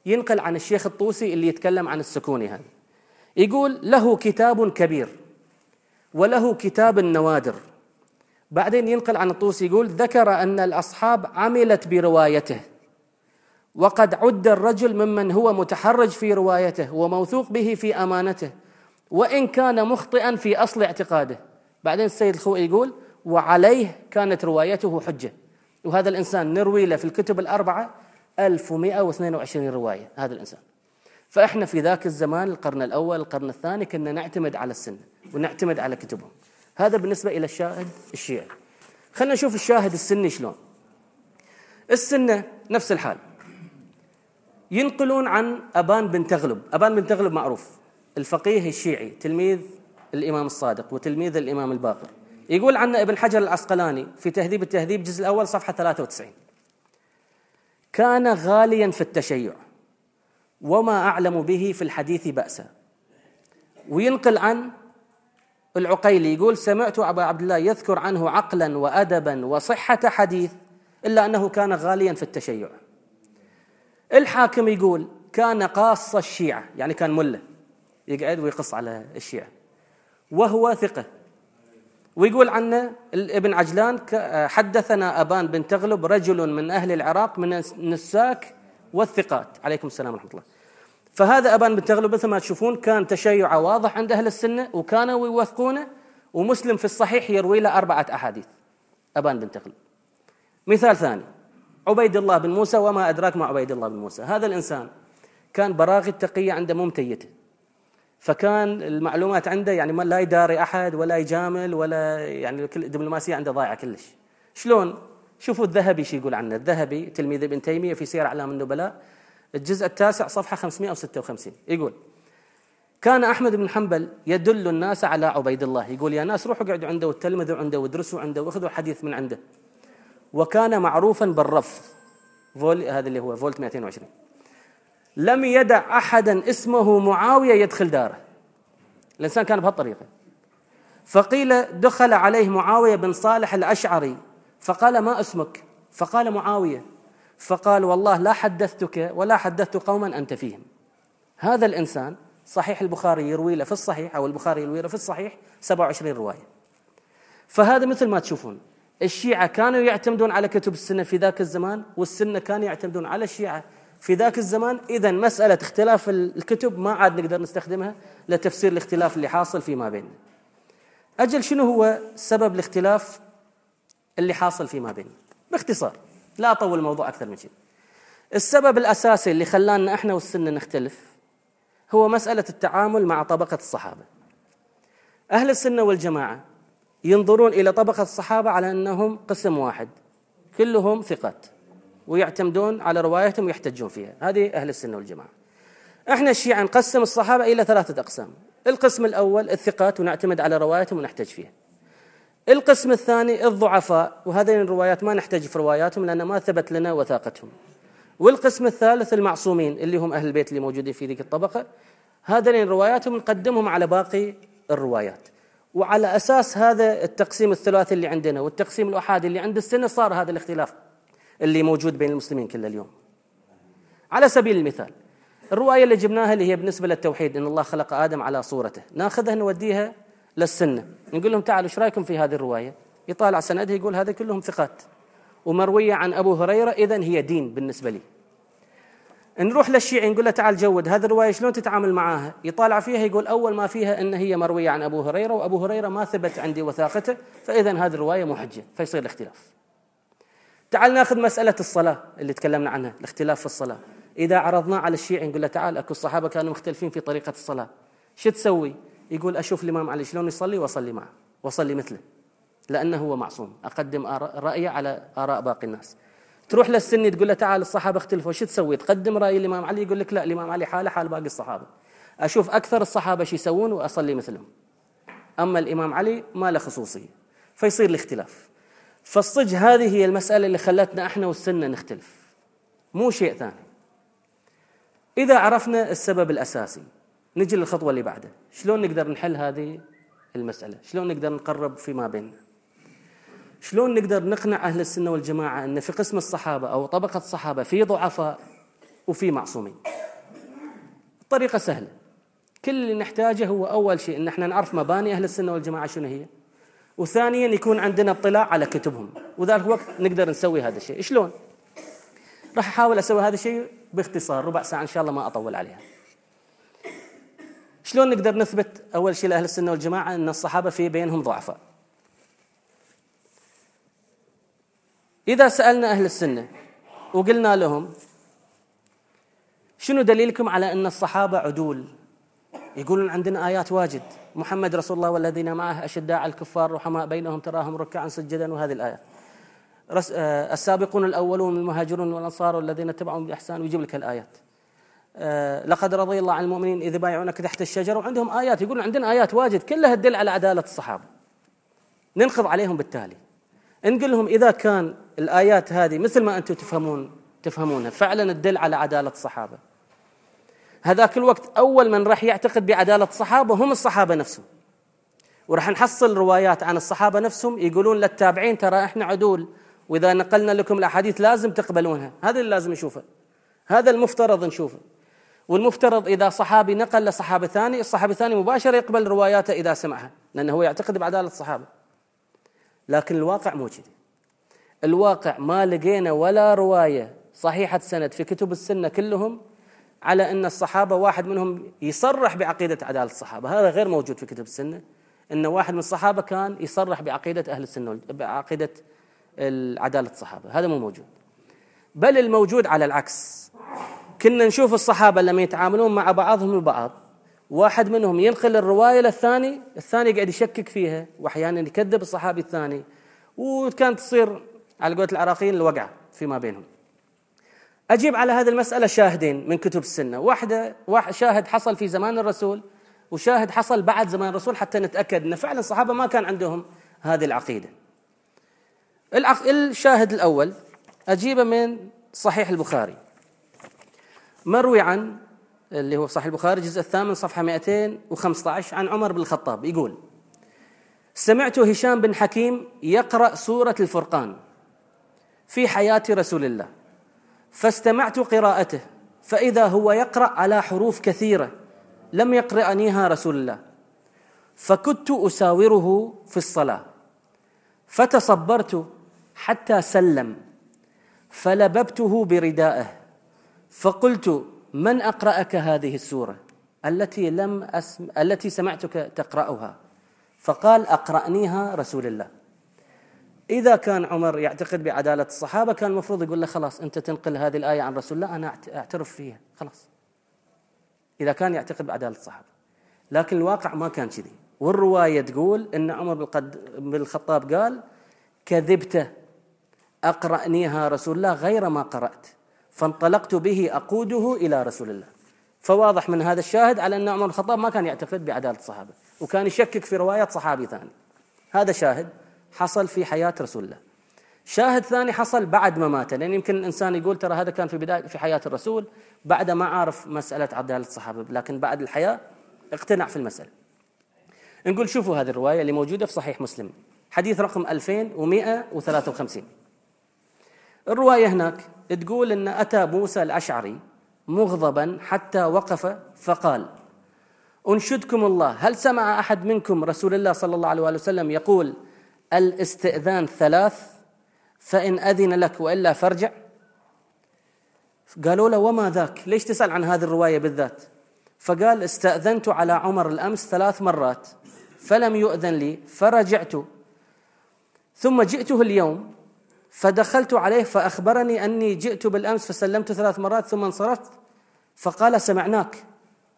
[0.07, 2.65] ينقل عن الشيخ الطوسي اللي يتكلم عن السكوني هذا
[3.37, 5.09] يقول له كتاب كبير
[6.15, 7.55] وله كتاب النوادر
[8.53, 12.61] بعدين ينقل عن الطوسي يقول ذكر أن الأصحاب عملت بروايته.
[13.75, 18.51] وقد عد الرجل ممن هو متحرج في روايته وموثوق به في أمانته.
[19.11, 21.39] وإن كان مخطئا في أصل اعتقاده.
[21.85, 22.93] بعدين السيد الخوئي يقول
[23.25, 25.33] وعليه كانت روايته حجة.
[25.85, 27.91] وهذا الإنسان نروي له في الكتب الأربعة
[28.39, 30.61] 1122 رواية هذا الإنسان.
[31.29, 34.99] فإحنا في ذاك الزمان القرن الأول القرن الثاني كنا نعتمد على السنة
[35.35, 36.31] ونعتمد على كتبهم.
[36.77, 38.47] هذا بالنسبة إلى الشاهد الشيعي.
[39.13, 40.55] خلينا نشوف الشاهد السني شلون.
[41.91, 43.17] السنة نفس الحال.
[44.71, 46.63] ينقلون عن أبان بن تغلب.
[46.73, 47.71] أبان بن تغلب معروف.
[48.19, 49.59] الفقيه الشيعي تلميذ
[50.15, 52.09] الإمام الصادق وتلميذ الإمام الباقر.
[52.49, 56.33] يقول عنه ابن حجر العسقلاني في تهذيب التهذيب الجزء الأول صفحة 93
[57.93, 59.55] كان غاليا في التشيع.
[60.61, 62.67] وما أعلم به في الحديث بأسا
[63.89, 64.71] وينقل عن
[65.77, 70.53] العقيلي يقول سمعت أبا عبد الله يذكر عنه عقلا وأدبا وصحة حديث
[71.07, 72.71] إلا أنه كان غاليا في التشيع.
[74.13, 76.65] الحاكم يقول كان قاص الشيعة.
[76.77, 77.41] يعني كان ملة.
[78.09, 79.49] يقعد ويقص على الشيعة.
[80.31, 81.05] وهو ثقة.
[82.17, 83.99] ويقول عنه ابن عجلان
[84.49, 88.55] حدثنا أبان بن تغلب رجل من أهل العراق من النساك
[88.93, 89.49] والثقات.
[89.65, 90.43] عليكم السلام ورحمة الله.
[91.13, 95.87] فهذا أبان بن تغلب مثل ما تشوفون كان تشيع واضح عند أهل السنة وكانوا يوثقونه
[96.35, 98.47] ومسلم في الصحيح يروي له أربعة أحاديث.
[99.17, 99.75] أبان بن تغلب.
[100.67, 101.23] مثال ثاني.
[101.89, 104.23] عبيد الله بن موسى وما أدراك ما عبيد الله بن موسى.
[104.23, 104.89] هذا الإنسان
[105.55, 107.29] كان براغي التقية عنده مو متيته
[108.23, 114.15] فكان المعلومات عنده يعني لا يداري أحد ولا يجامل ولا يعني الدبلوماسية عنده ضايعة كلش.
[114.55, 114.99] شلون؟
[115.39, 116.57] شوفوا الذهبي شو يقول عنه.
[116.57, 119.03] الذهبي تلميذ ابن تيمية في سير أعلام النبلاء.
[119.55, 121.93] الجزء التاسع صفحة 556 يقول
[123.01, 125.89] كان أحمد بن حنبل يدل الناس على عبيد الله.
[125.89, 129.39] يقول يا ناس روحوا اقعدوا عنده وتلمذوا عنده وادرسوا عنده واخذوا حديث من عنده.
[130.33, 131.83] وكان معروفا بالرفض.
[132.61, 134.22] فول هذا اللي هو فولت 220
[135.17, 138.19] لم يدع أحدا اسمه معاوية يدخل داره.
[139.21, 140.07] الإنسان كان بهالطريقة.
[141.05, 144.17] فقيل دخل عليه معاوية بن صالح الأشعري
[144.61, 146.83] فقال ما اسمك؟ فقال معاوية.
[147.39, 150.63] فقال والله لا حدثتك ولا حدثت قوما أنت فيهم.
[151.37, 156.13] هذا الإنسان صحيح البخاري يروي له في الصحيح أو البخاري يروي له في الصحيح 27
[156.13, 156.47] رواية.
[157.49, 158.61] فهذا مثل ما تشوفون
[159.03, 163.65] الشيعة كانوا يعتمدون على كتب السنة في ذاك الزمان والسنة كانوا يعتمدون على الشيعة.
[164.03, 167.95] في ذاك الزمان إذا مسألة اختلاف الكتب ما عاد نقدر نستخدمها
[168.29, 170.11] لتفسير الاختلاف اللي حاصل فيما بيننا.
[171.21, 173.21] أجل شنو هو سبب الاختلاف
[174.19, 175.13] اللي حاصل فيما بيننا؟
[175.51, 175.97] باختصار
[176.39, 177.51] لا أطول الموضوع أكثر من شيء.
[178.35, 181.01] السبب الأساسي اللي خلانا إحنا والسنة نختلف
[181.93, 184.05] هو مسألة التعامل مع طبقة الصحابة.
[185.33, 186.45] أهل السنة والجماعة
[187.05, 189.89] ينظرون إلى طبقة الصحابة على أنهم قسم واحد
[190.59, 191.47] كلهم ثقات.
[192.07, 194.15] ويعتمدون على روايتهم ويحتجون فيها.
[194.21, 195.29] هذه أهل السنة والجماعة.
[196.11, 198.29] إحنا الشيعة نقسم الصحابة إلى ثلاثة أقسام.
[198.67, 201.51] القسم الأول الثقات ونعتمد على روايتهم ونحتج فيها.
[202.49, 207.51] القسم الثاني الضعفاء وهذين الروايات ما نحتاج في رواياتهم لأن ما ثبت لنا وثاقتهم.
[208.19, 211.67] والقسم الثالث المعصومين اللي هم أهل البيت اللي موجودين في ذيك الطبقة
[212.23, 214.35] هذين رواياتهم نقدمهم على باقي
[214.71, 215.29] الروايات.
[215.75, 220.75] وعلى أساس هذا التقسيم الثلاثي اللي عندنا والتقسيم الأحادي اللي عند السنة صار هذا الاختلاف.
[221.43, 222.91] اللي موجود بين المسلمين كل اليوم.
[224.13, 224.91] على سبيل المثال
[225.53, 228.83] الرواية اللي جبناها اللي هي بالنسبة للتوحيد إن الله خلق آدم على صورته.
[228.95, 229.93] ناخذها نوديها
[230.37, 230.87] للسنة.
[231.13, 232.75] نقول لهم تعالوا إيش رأيكم في هذه الرواية؟
[233.09, 234.83] يطالع سندها يقول هذا كلهم ثقات.
[235.45, 238.01] ومروية عن أبو هريرة إذا هي دين بالنسبة لي.
[239.41, 243.55] نروح للشيعي نقول له تعال جود هذه الرواية شلون تتعامل معاها؟ يطالع فيها يقول أول
[243.55, 247.73] ما فيها أن هي مروية عن أبو هريرة وأبو هريرة ما ثبت عندي وثاقته فإذا
[247.73, 249.53] هذه الرواية محجة فيصير الاختلاف.
[250.73, 253.79] تعال ناخذ مسألة الصلاة اللي تكلمنا عنها الاختلاف في الصلاة.
[254.19, 257.69] إذا عرضناه على الشيعي نقول له تعال أكو الصحابة كانوا مختلفين في طريقة الصلاة.
[258.17, 258.75] شو تسوي؟
[259.11, 261.09] يقول أشوف الإمام علي شلون يصلي وأصلي معه
[261.43, 261.99] وأصلي مثله
[262.69, 263.53] لأنه هو معصوم.
[263.65, 265.97] أقدم رأيه على آراء باقي الناس.
[266.49, 270.13] تروح للسني تقول له تعال الصحابة اختلفوا شو تسوي؟ تقدم رأي الإمام علي يقول لك
[270.13, 271.67] لا الإمام علي حاله حال باقي الصحابة.
[272.21, 274.47] أشوف أكثر الصحابة شو يسوون وأصلي مثلهم.
[275.41, 277.09] أما الإمام علي ما له خصوصية
[277.55, 278.52] فيصير الاختلاف.
[279.03, 282.17] فالصج هذه هي المسألة اللي خلتنا إحنا والسنة نختلف.
[282.95, 283.53] مو شيء ثاني.
[285.19, 286.83] إذا عرفنا السبب الأساسي
[287.37, 288.31] نجي للخطوة اللي بعدها.
[288.53, 289.81] شلون نقدر نحل هذه
[290.37, 292.37] المسألة؟ شلون نقدر نقرب فيما بيننا؟
[293.61, 298.39] شلون نقدر نقنع أهل السنة والجماعة أن في قسم الصحابة أو طبقة الصحابة في ضعفاء
[299.07, 299.75] وفي معصومين؟
[301.23, 301.89] الطريقة سهلة.
[302.65, 306.27] كل اللي نحتاجه هو أول شيء أن إحنا نعرف مباني أهل السنة والجماعة شنو هي.
[306.99, 309.11] وثانيا يكون عندنا اطلاع على كتبهم.
[309.39, 311.01] وذلك الوقت نقدر نسوي هذا الشيء.
[311.01, 311.31] شلون؟
[312.57, 314.45] راح أحاول أسوي هذا الشيء باختصار.
[314.45, 315.79] ربع ساعة إن شاء الله ما أطول عليها.
[317.85, 321.59] شلون نقدر نثبت أول شيء لأهل السنة والجماعة؟ إن الصحابة في بينهم ضعفاء.
[325.29, 326.49] إذا سألنا أهل السنة
[327.15, 327.93] وقلنا لهم
[329.79, 331.85] شنو دليلكم على إن الصحابة عدول؟
[332.77, 334.03] يقولون عندنا آيات واجد.
[334.35, 339.01] محمد رسول الله والذين معه أشداء على الكفار رحماء بينهم تراهم ركعا سجدا وهذه الايات
[340.13, 344.37] آه، السابقون الأولون المهاجرون والأنصار والذين اتبعهم بإحسان ويجيب لك الآيات.
[345.17, 349.35] آه، لقد رضي الله عن المؤمنين إذ بايعونك تحت الشجرة وعندهم آيات يقولون عندنا آيات
[349.35, 349.63] واجد.
[349.63, 351.05] كلها تدل على عدالة الصحابة.
[352.17, 353.17] ننقض عليهم بالتالي.
[353.85, 357.11] نقول لهم إذا كان الآيات هذه مثل ما أنتم تفهمون
[357.43, 357.91] تفهمونها.
[357.91, 359.59] فعلا تدل على عدالة الصحابة.
[360.83, 364.45] هذاك الوقت أول من راح يعتقد بعدالة الصحابة هم الصحابة نفسهم.
[365.49, 369.49] وراح نحصل روايات عن الصحابة نفسهم يقولون للتابعين ترى إحنا عدول
[369.89, 372.13] وإذا نقلنا لكم الأحاديث لازم تقبلونها.
[372.23, 373.03] هذا اللي لازم نشوفه.
[373.67, 374.79] هذا المفترض نشوفه.
[375.49, 380.63] والمفترض إذا صحابي نقل لصحابي ثاني الصحابي الثاني مباشرة يقبل رواياته إذا سمعها لأنه هو
[380.63, 381.65] يعتقد بعدالة الصحابة.
[382.89, 383.83] لكن الواقع مو كذي
[384.85, 389.41] الواقع ما لقينا ولا رواية صحيحة سند في كتب السنة كلهم
[390.03, 393.61] على أن الصحابة واحد منهم يصرح بعقيدة عداله الصحابة.
[393.61, 394.81] هذا غير موجود في كتب السنة
[395.33, 398.71] أن واحد من الصحابة كان يصرح بعقيدة أهل السنة بعقيدة
[399.79, 400.51] عداله الصحابة.
[400.51, 401.07] هذا مو موجود.
[401.95, 403.53] بل الموجود على العكس.
[404.23, 406.91] كنا نشوف الصحابة لما يتعاملون مع بعضهم البعض
[407.51, 412.83] واحد منهم ينقل الرواية للثاني الثاني قاعد يشكك فيها وأحيانا يكذب الصحابي الثاني
[413.37, 414.43] وكانت تصير
[414.81, 416.65] على قولة العراقيين الوقعة فيما بينهم.
[417.91, 420.19] أجيب على هذه المسألة شاهدين من كتب السنة.
[420.19, 422.63] واحدة واحد شاهد حصل في زمان الرسول
[423.11, 426.65] وشاهد حصل بعد زمان الرسول حتى نتأكد إن فعلا الصحابة ما كان عندهم
[427.01, 427.69] هذه العقيدة.
[429.47, 430.53] الشاهد الأول
[431.09, 431.79] اجيبه من
[432.13, 432.97] صحيح البخاري.
[434.47, 435.17] مروي عن
[435.73, 439.65] اللي هو صحيح البخاري الجزء الثامن صفحة 215 عن عمر بن الخطاب.
[439.65, 439.99] يقول
[441.15, 444.37] سمعت هشام بن حكيم يقرأ سورة الفرقان
[445.49, 446.82] في حياة رسول الله.
[447.53, 448.81] فاستمعت قراءته
[449.23, 451.51] فإذا هو يقرأ على حروف كثيرة
[452.13, 453.59] لم يقرأنيها رسول الله.
[454.57, 456.81] فكنت أساوره في الصلاة.
[457.87, 458.87] فتصبرت
[459.35, 460.37] حتى سلم.
[461.31, 462.87] فلببته بردائه.
[463.71, 466.37] فقلت من أقرأك هذه السورة؟
[466.85, 469.77] التي لم أسم التي سمعتك تقرأها.
[470.39, 472.42] فقال أقرأنيها رسول الله.
[473.53, 477.83] إذا كان عمر يعتقد بعدالة الصحابة كان المفروض يقول له خلاص أنت تنقل هذه الآية
[477.83, 479.89] عن رسول الله أنا أعترف فيها خلاص.
[481.21, 482.47] إذا كان يعتقد بعدالة الصحابة.
[483.11, 484.33] لكن الواقع ما كان كذي.
[484.61, 486.15] والرواية تقول أن عمر
[486.79, 487.81] بن الخطاب قال
[488.47, 489.11] كذبت
[490.05, 492.27] أقرأنيها رسول الله غير ما قرأت
[492.71, 495.07] فانطلقت به أقوده إلى رسول الله.
[495.61, 499.85] فواضح من هذا الشاهد على أن عمر الخطاب ما كان يعتقد بعدالة الصحابة وكان يشكك
[499.85, 500.91] في روايات صحابي ثاني.
[501.51, 502.09] هذا شاهد.
[502.53, 503.77] حصل في حياة رسول الله.
[504.45, 506.15] شاهد ثاني حصل بعد ما مات.
[506.15, 508.87] لأن يمكن الإنسان يقول ترى هذا كان في بداية في حياة الرسول
[509.25, 512.21] بعد ما عارف مسألة عداله الصحابه لكن بعد الحياة
[512.73, 513.51] اقتنع في المسألة.
[514.67, 516.71] نقول شوفوا هذه الرواية اللي موجودة في صحيح مسلم.
[517.13, 519.45] حديث رقم 2153
[520.89, 521.65] الرواية هناك
[522.01, 523.79] تقول إن أتى موسى الأشعري
[524.29, 526.67] مغضبا حتى وقف فقال
[527.69, 531.75] أنشدكم الله هل سمع أحد منكم رسول الله صلى الله عليه وسلم يقول
[532.33, 533.91] الاستئذان ثلاث
[534.59, 536.31] فإن أذن لك وإلا فارجع.
[538.25, 540.83] قالوا له وما ذاك؟ ليش تسأل عن هذه الرواية بالذات؟
[541.39, 544.29] فقال استأذنت على عمر الأمس ثلاث مرات
[544.79, 546.53] فلم يؤذن لي فرجعت.
[547.97, 549.15] ثم جئته اليوم
[549.71, 554.11] فدخلت عليه فأخبرني أني جئت بالأمس فسلمت ثلاث مرات ثم انصرفت
[554.77, 555.85] فقال سمعناك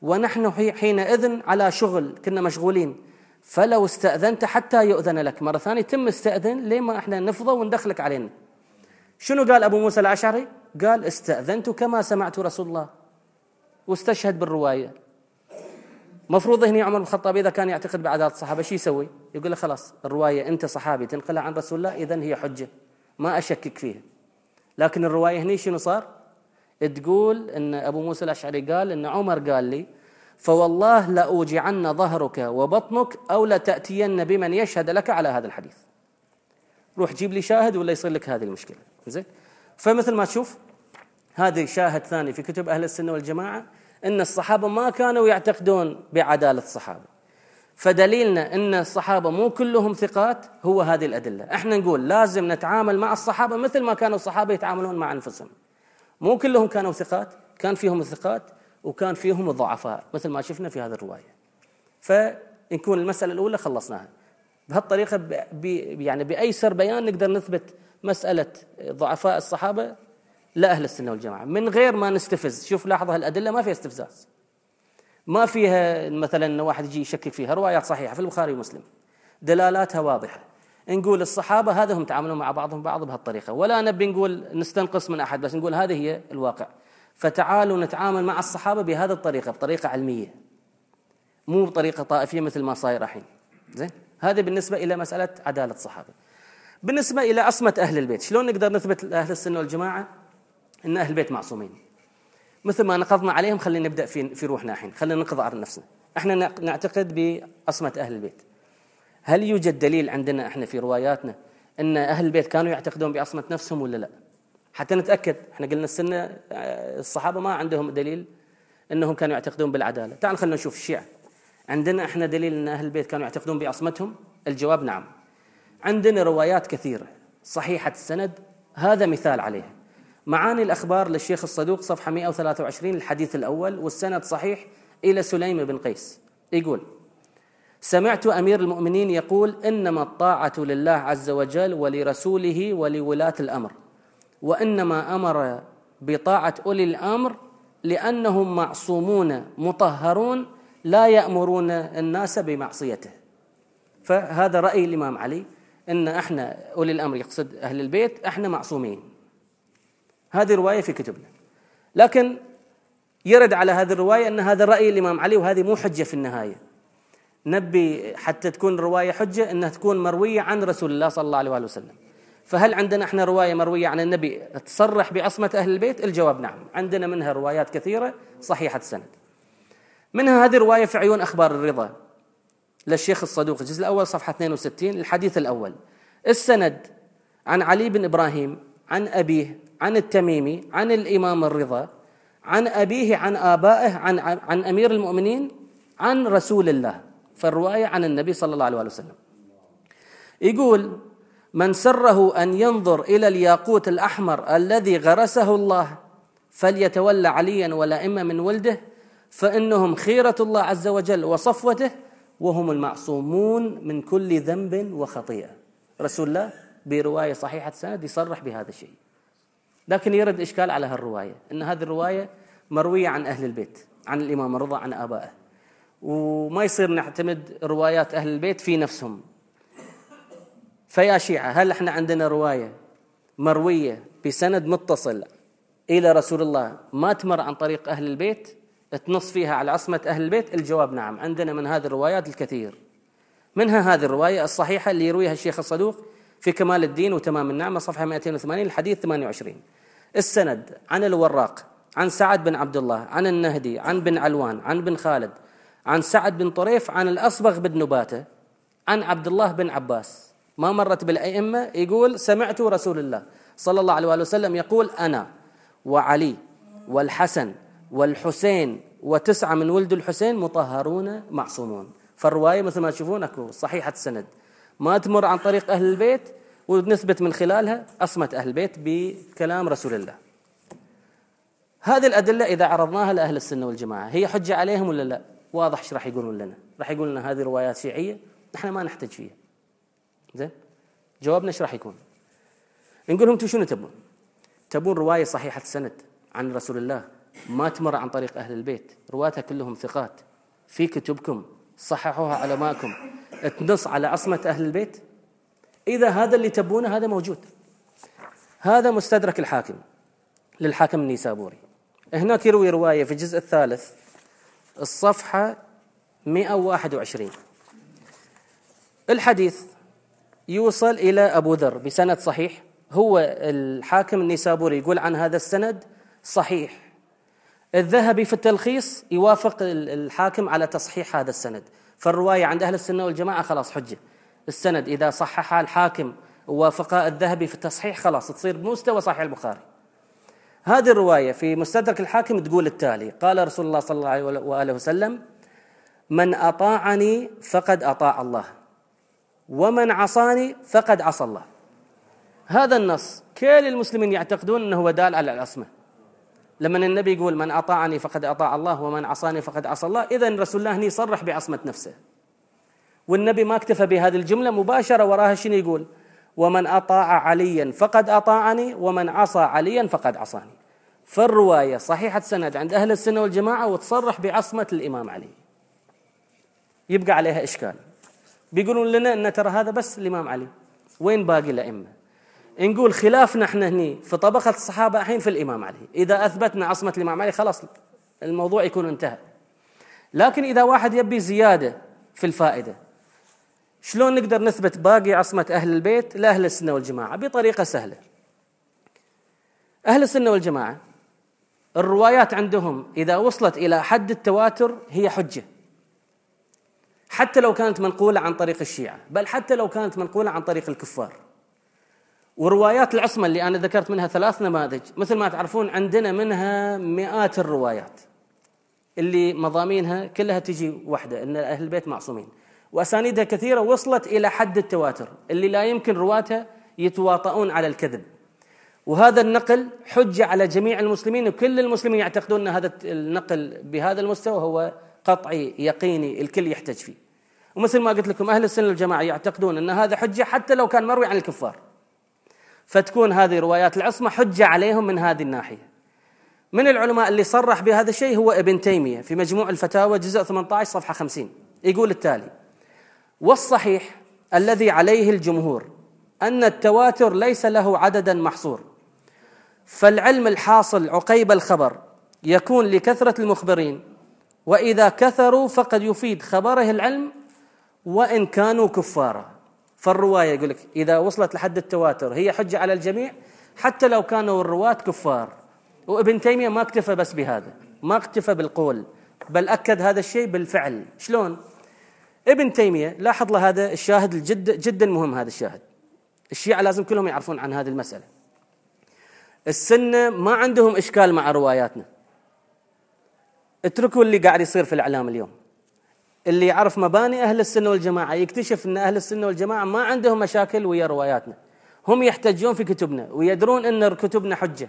[0.02, 3.13] ونحن حينئذ على شغل كنا مشغولين.
[3.44, 5.42] فلو استأذنت حتى يؤذن لك.
[5.42, 8.28] مرة ثانية تم استأذن ليه ما إحنا نفضى وندخلك علينا؟
[9.18, 10.48] شنو قال أبو موسى الأشعري؟
[10.80, 12.88] قال استأذنت كما سمعت رسول الله.
[13.86, 14.92] واستشهد بالرواية.
[16.28, 19.94] مفروض هنا عمر بن الخطاب إذا كان يعتقد بعدات الصحابة شو يسوي؟ يقول له خلاص
[20.04, 22.68] الرواية أنت صحابي تنقلها عن رسول الله إذا هي حجة.
[23.18, 24.00] ما أشكك فيها.
[24.78, 26.06] لكن الرواية هنا شنو صار؟
[26.94, 29.86] تقول أن أبو موسى الأشعري قال أن عمر قال لي
[30.38, 35.76] فوالله لأوجعن ظهرك وبطنك أو لتأتين بمن يشهد لك على هذا الحديث.
[36.98, 38.76] روح جيب لي شاهد ولا يصير لك هذه المشكلة.
[39.06, 39.24] زين؟
[39.76, 40.56] فمثل ما تشوف
[41.34, 43.64] هذا شاهد ثاني في كتب أهل السنة والجماعة
[44.04, 47.14] أن الصحابة ما كانوا يعتقدون بعدالة الصحابة.
[47.76, 51.44] فدليلنا أن الصحابة مو كلهم ثقات هو هذه الأدلة.
[51.44, 55.48] إحنا نقول لازم نتعامل مع الصحابة مثل ما كانوا الصحابة يتعاملون مع أنفسهم.
[56.20, 58.42] مو كلهم كانوا ثقات كان فيهم الثقات
[58.84, 61.34] وكان فيهم الضعفاء مثل ما شفنا في هذه الرواية.
[62.00, 64.08] فنكون المسألة الأولى خلصناها.
[64.68, 65.20] بهالطريقة
[65.98, 68.46] يعني بأيسر بيان نقدر نثبت مسألة
[68.82, 69.94] ضعفاء الصحابة
[70.54, 71.44] لاهل السنة والجماعة.
[71.44, 72.66] من غير ما نستفز.
[72.66, 74.28] شوف لاحظ هالأدلة ما فيها استفزاز.
[75.26, 77.54] ما فيها مثلا واحد يجي يشكك فيها.
[77.54, 78.82] روايات صحيحة في البخاري ومسلم.
[79.42, 80.40] دلالاتها واضحة.
[80.88, 83.52] نقول الصحابة هذا هم تعاملوا مع بعضهم بعض بهالطريقة.
[83.52, 86.66] ولا نبي نقول نستنقص من أحد بس نقول هذه هي الواقع.
[87.14, 90.34] فتعالوا نتعامل مع الصحابة بهذه الطريقة بطريقة علمية.
[91.46, 93.24] مو بطريقة طائفية مثل ما صاير الحين.
[93.74, 96.08] زين؟ هذا بالنسبة إلى مسألة عدالة الصحابة.
[96.82, 100.08] بالنسبة إلى عصمة أهل البيت شلون نقدر نثبت لأهل السنة والجماعة
[100.84, 101.70] إن أهل البيت معصومين؟
[102.64, 104.92] مثل ما نقضنا عليهم خلينا نبدأ في في روحنا الحين.
[104.92, 105.84] خلينا نقض على نفسنا.
[106.16, 108.42] إحنا نعتقد بعصمة أهل البيت.
[109.22, 111.34] هل يوجد دليل عندنا إحنا في رواياتنا
[111.80, 114.08] إن أهل البيت كانوا يعتقدون بعصمة نفسهم ولا لا؟
[114.74, 115.36] حتى نتأكد.
[115.52, 118.24] إحنا قلنا السنة الصحابة ما عندهم دليل
[118.92, 120.14] إنهم كانوا يعتقدون بالعدالة.
[120.14, 121.04] تعال خلينا نشوف الشيعة.
[121.68, 124.14] عندنا إحنا دليل إن أهل البيت كانوا يعتقدون بعصمتهم؟
[124.48, 125.04] الجواب نعم.
[125.84, 127.06] عندنا روايات كثيرة
[127.44, 128.30] صحيحة السند
[128.74, 129.72] هذا مثال عليها.
[130.26, 134.66] معاني الأخبار للشيخ الصدوق صفحة 123 الحديث الأول والسند صحيح
[135.04, 136.20] إلى سليم بن قيس.
[136.52, 136.80] يقول
[137.80, 143.72] سمعت أمير المؤمنين يقول إنما الطاعة لله عز وجل ولرسوله ولولاة الأمر.
[144.44, 145.60] وإنما أمر
[146.00, 147.36] بطاعة أولي الأمر
[147.82, 150.46] لأنهم معصومون مطهرون
[150.84, 153.10] لا يأمرون الناس بمعصيته.
[154.02, 155.44] فهذا رأي الإمام علي
[155.88, 159.02] إن إحنا أولي الأمر يقصد أهل البيت إحنا معصومين.
[160.30, 161.26] هذه روايه في كتبنا.
[161.94, 162.36] لكن
[163.24, 166.56] يرد على هذه الرواية إن هذا رأي الإمام علي وهذه مو حجة في النهاية.
[167.46, 171.94] نبي حتى تكون الروايه حجة إنها تكون مروية عن رسول الله صلى الله عليه وسلم.
[172.44, 177.32] فهل عندنا إحنا رواية مروية عن النبي تصرح بعصمة أهل البيت؟ الجواب نعم، عندنا منها
[177.32, 179.06] روايات كثيرة صحيحة السند.
[180.14, 181.96] منها هذه الرواية في عيون أخبار الرضا
[182.86, 185.74] للشيخ الصدوق الجزء الأول صفحة 62 الحديث الأول.
[186.28, 186.86] السند
[187.46, 191.88] عن علي بن إبراهيم عن أبيه عن التميمي عن الإمام الرضا
[192.44, 195.50] عن أبيه عن آبائه عن عن أمير المؤمنين
[196.00, 197.00] عن رسول الله
[197.36, 199.14] فالرواية عن النبي صلى الله عليه وسلم.
[200.40, 200.98] يقول
[201.54, 205.98] من سره أن ينظر إلى الياقوت الأحمر الذي غرسه الله
[206.50, 208.80] فليتولى عليا والائمه من ولده
[209.30, 211.90] فإنهم خيرة الله عز وجل وصفوته
[212.40, 215.50] وهم المعصومون من كل ذنب وخطيئة.
[216.00, 216.52] رسول الله
[216.86, 218.94] برواية صحيحة سند يصرح بهذا الشيء.
[219.88, 222.30] لكن يرد إشكال على هالرواية إن هذه الرواية
[222.70, 225.30] مروية عن أهل البيت عن الإمام الرضا عن آبائه.
[226.02, 229.20] وما يصير نعتمد روايات أهل البيت في نفسهم.
[230.94, 232.72] فيا شيعة هل إحنا عندنا رواية
[233.38, 235.24] مروية بسند متصل
[235.90, 238.56] إلى رسول الله ما تمر عن طريق أهل البيت؟
[239.06, 242.74] تنص فيها على عصمة أهل البيت؟ الجواب نعم عندنا من هذه الروايات الكثير.
[243.56, 245.96] منها هذه الرواية الصحيحة اللي يرويها الشيخ الصدوق
[246.40, 249.56] في كمال الدين وتمام النعمة صفحة 280 الحديث 28
[250.16, 254.96] السند عن الوراق عن سعد بن عبد الله عن النهدي عن بن علوان عن بن
[254.96, 255.30] خالد
[255.86, 258.24] عن سعد بن طريف عن الأصبغ بن نباتة
[258.88, 260.33] عن عبد الله بن عباس.
[260.58, 263.22] ما مرت بالأئمة يقول سمعت رسول الله
[263.56, 265.26] صلى الله عليه وسلم يقول أنا
[265.84, 266.36] وعلي
[266.88, 267.54] والحسن
[267.90, 271.92] والحسين وتسعة من ولد الحسين مطهرون معصومون.
[272.16, 274.26] فالرواية مثل ما تشوفون أكو صحيحة السند.
[274.80, 276.28] ما تمر عن طريق أهل البيت
[276.68, 280.14] ونثبت من خلالها عصمة أهل البيت بكلام رسول الله.
[281.80, 285.20] هذه الأدلة إذا عرضناها لأهل السنة والجماعة هي حجة عليهم ولا لا؟
[285.52, 288.18] واضح إيش راح يقولون لنا؟ راح يقول لنا هذه روايات شيعية
[288.54, 289.43] نحن ما نحتاج فيها.
[290.34, 290.50] زين؟
[291.22, 291.94] جوابنا إيش راح يكون؟
[293.08, 293.90] نقول لهم أنتم شنو تبون؟
[294.70, 295.92] تبون رواية صحيحة السند
[296.34, 297.04] عن رسول الله
[297.48, 300.20] ما تمر عن طريق أهل البيت رواتها كلهم ثقات.
[300.68, 301.44] في كتبكم
[301.78, 302.94] صححوها علماءكم
[303.58, 304.96] تنص على عصمة أهل البيت؟
[305.88, 307.38] إذا هذا اللي تبونه هذا موجود.
[308.58, 309.74] هذا مستدرك الحاكم
[310.60, 311.58] للحاكم النيسابوري.
[312.14, 313.92] هناك يروي رواية في الجزء الثالث
[314.80, 315.56] الصفحة
[316.26, 317.30] 121
[319.10, 319.62] الحديث
[320.48, 322.62] يوصل إلى أبو ذر بسند صحيح.
[322.92, 325.84] هو الحاكم النيسابوري يقول عن هذا السند
[326.22, 326.92] صحيح.
[327.74, 331.62] الذهبي في التلخيص يوافق الحاكم على تصحيح هذا السند.
[331.98, 333.96] فالرواية عند أهل السنة والجماعة خلاص حجة.
[334.48, 336.14] السند إذا صححها الحاكم
[336.48, 339.60] ووافقها الذهبي في التصحيح خلاص تصير بمستوى صحيح البخاري.
[340.62, 343.10] هذه الرواية في مستدرك الحاكم تقول التالي.
[343.10, 345.22] قال رسول الله صلى الله عليه وآله وسلم
[346.10, 348.44] من أطاعني فقد أطاع الله.
[349.48, 351.42] ومن عصاني فقد عصى الله.
[352.46, 355.66] هذا النص كل المسلمين يعتقدون أنه هو دال على العصمة.
[356.60, 360.60] لما النبي يقول من أطاعني فقد أطاع الله ومن عصاني فقد عصى الله إذا رسول
[360.60, 361.94] الله هني صرح بعصمة نفسه.
[363.08, 365.86] والنبي ما اكتفى بهذه الجملة مباشرة وراها شنو يقول؟
[366.36, 370.54] ومن أطاع عليا فقد أطاعني ومن عصى عليا فقد عصاني.
[371.04, 375.28] فالرواية صحيحة سند عند أهل السنة والجماعة وتصرح بعصمة الإمام علي.
[376.88, 377.74] يبقى عليها إشكال.
[378.54, 380.48] بيقولون لنا أن ترى هذا بس الإمام علي.
[381.00, 381.86] وين باقي الأئمة؟
[382.60, 385.88] نقول خلافنا إحنا هني في طبقة الصحابة الحين في الإمام علي.
[385.94, 387.62] إذا أثبتنا عصمة الإمام علي خلاص
[388.22, 389.18] الموضوع يكون انتهى.
[390.14, 391.76] لكن إذا واحد يبي زيادة
[392.14, 392.74] في الفائدة
[393.82, 397.96] شلون نقدر نثبت باقي عصمة أهل البيت لأهل السنة والجماعة؟ بطريقة سهلة.
[399.86, 400.76] أهل السنة والجماعة
[401.76, 405.44] الروايات عندهم إذا وصلت إلى حد التواتر هي حجة.
[407.14, 411.12] حتى لو كانت منقولة عن طريق الشيعة بل حتى لو كانت منقولة عن طريق الكفار.
[412.36, 418.00] وروايات العصمة اللي أنا ذكرت منها ثلاث نماذج مثل ما تعرفون عندنا منها مئات الروايات
[418.98, 422.28] اللي مضامينها كلها تجي واحدة أن أهل البيت معصومين.
[422.72, 426.46] وأسانيدها كثيرة وصلت إلى حد التواتر اللي لا يمكن رواتها
[426.78, 428.02] يتواطؤون على الكذب.
[428.86, 434.72] وهذا النقل حجة على جميع المسلمين وكل المسلمين يعتقدون أن هذا النقل بهذا المستوى هو
[435.04, 437.03] قطعي يقيني الكل يحتج فيه.
[437.54, 441.06] ومثل ما قلت لكم أهل السنة الجماعة يعتقدون أن هذا حجة حتى لو كان مروي
[441.06, 441.56] عن الكفار.
[442.66, 445.68] فتكون هذه روايات العصمة حجة عليهم من هذه الناحية.
[446.52, 450.94] من العلماء اللي صرح بهذا الشيء هو ابن تيمية في مجموع الفتاوى جزء 18 صفحة
[450.94, 451.30] 50
[451.64, 452.30] يقول التالي
[453.20, 453.94] والصحيح
[454.34, 455.64] الذي عليه الجمهور
[456.22, 458.60] أن التواتر ليس له عددا محصور.
[459.66, 461.78] فالعلم الحاصل عقيب الخبر
[462.22, 463.80] يكون لكثرة المخبرين
[464.46, 467.12] وإذا كثروا فقد يفيد خبره العلم
[467.86, 469.30] وإن كانوا كفارا.
[469.76, 473.12] فالرواية يقول لك إذا وصلت لحد التواتر هي حجة على الجميع
[473.56, 475.32] حتى لو كانوا الرواة كفار.
[475.86, 478.84] وابن تيمية ما اكتفى بس بهذا ما اكتفى بالقول
[479.30, 480.84] بل أكد هذا الشيء بالفعل.
[480.98, 481.38] شلون؟
[482.28, 485.60] ابن تيمية لاحظ له هذا الشاهد الجد جدا مهم هذا الشاهد.
[486.32, 488.04] الشيعة لازم كلهم يعرفون عن هذه المسألة.
[489.48, 491.84] السنة ما عندهم إشكال مع رواياتنا.
[493.64, 495.30] اتركوا اللي قاعد يصير في الإعلام اليوم.
[496.26, 500.86] اللي يعرف مباني أهل السنة والجماعة يكتشف أن أهل السنة والجماعة ما عندهم مشاكل ويا
[500.86, 501.34] رواياتنا.
[501.88, 504.68] هم يحتجون في كتبنا ويدرون أن كتبنا حجة.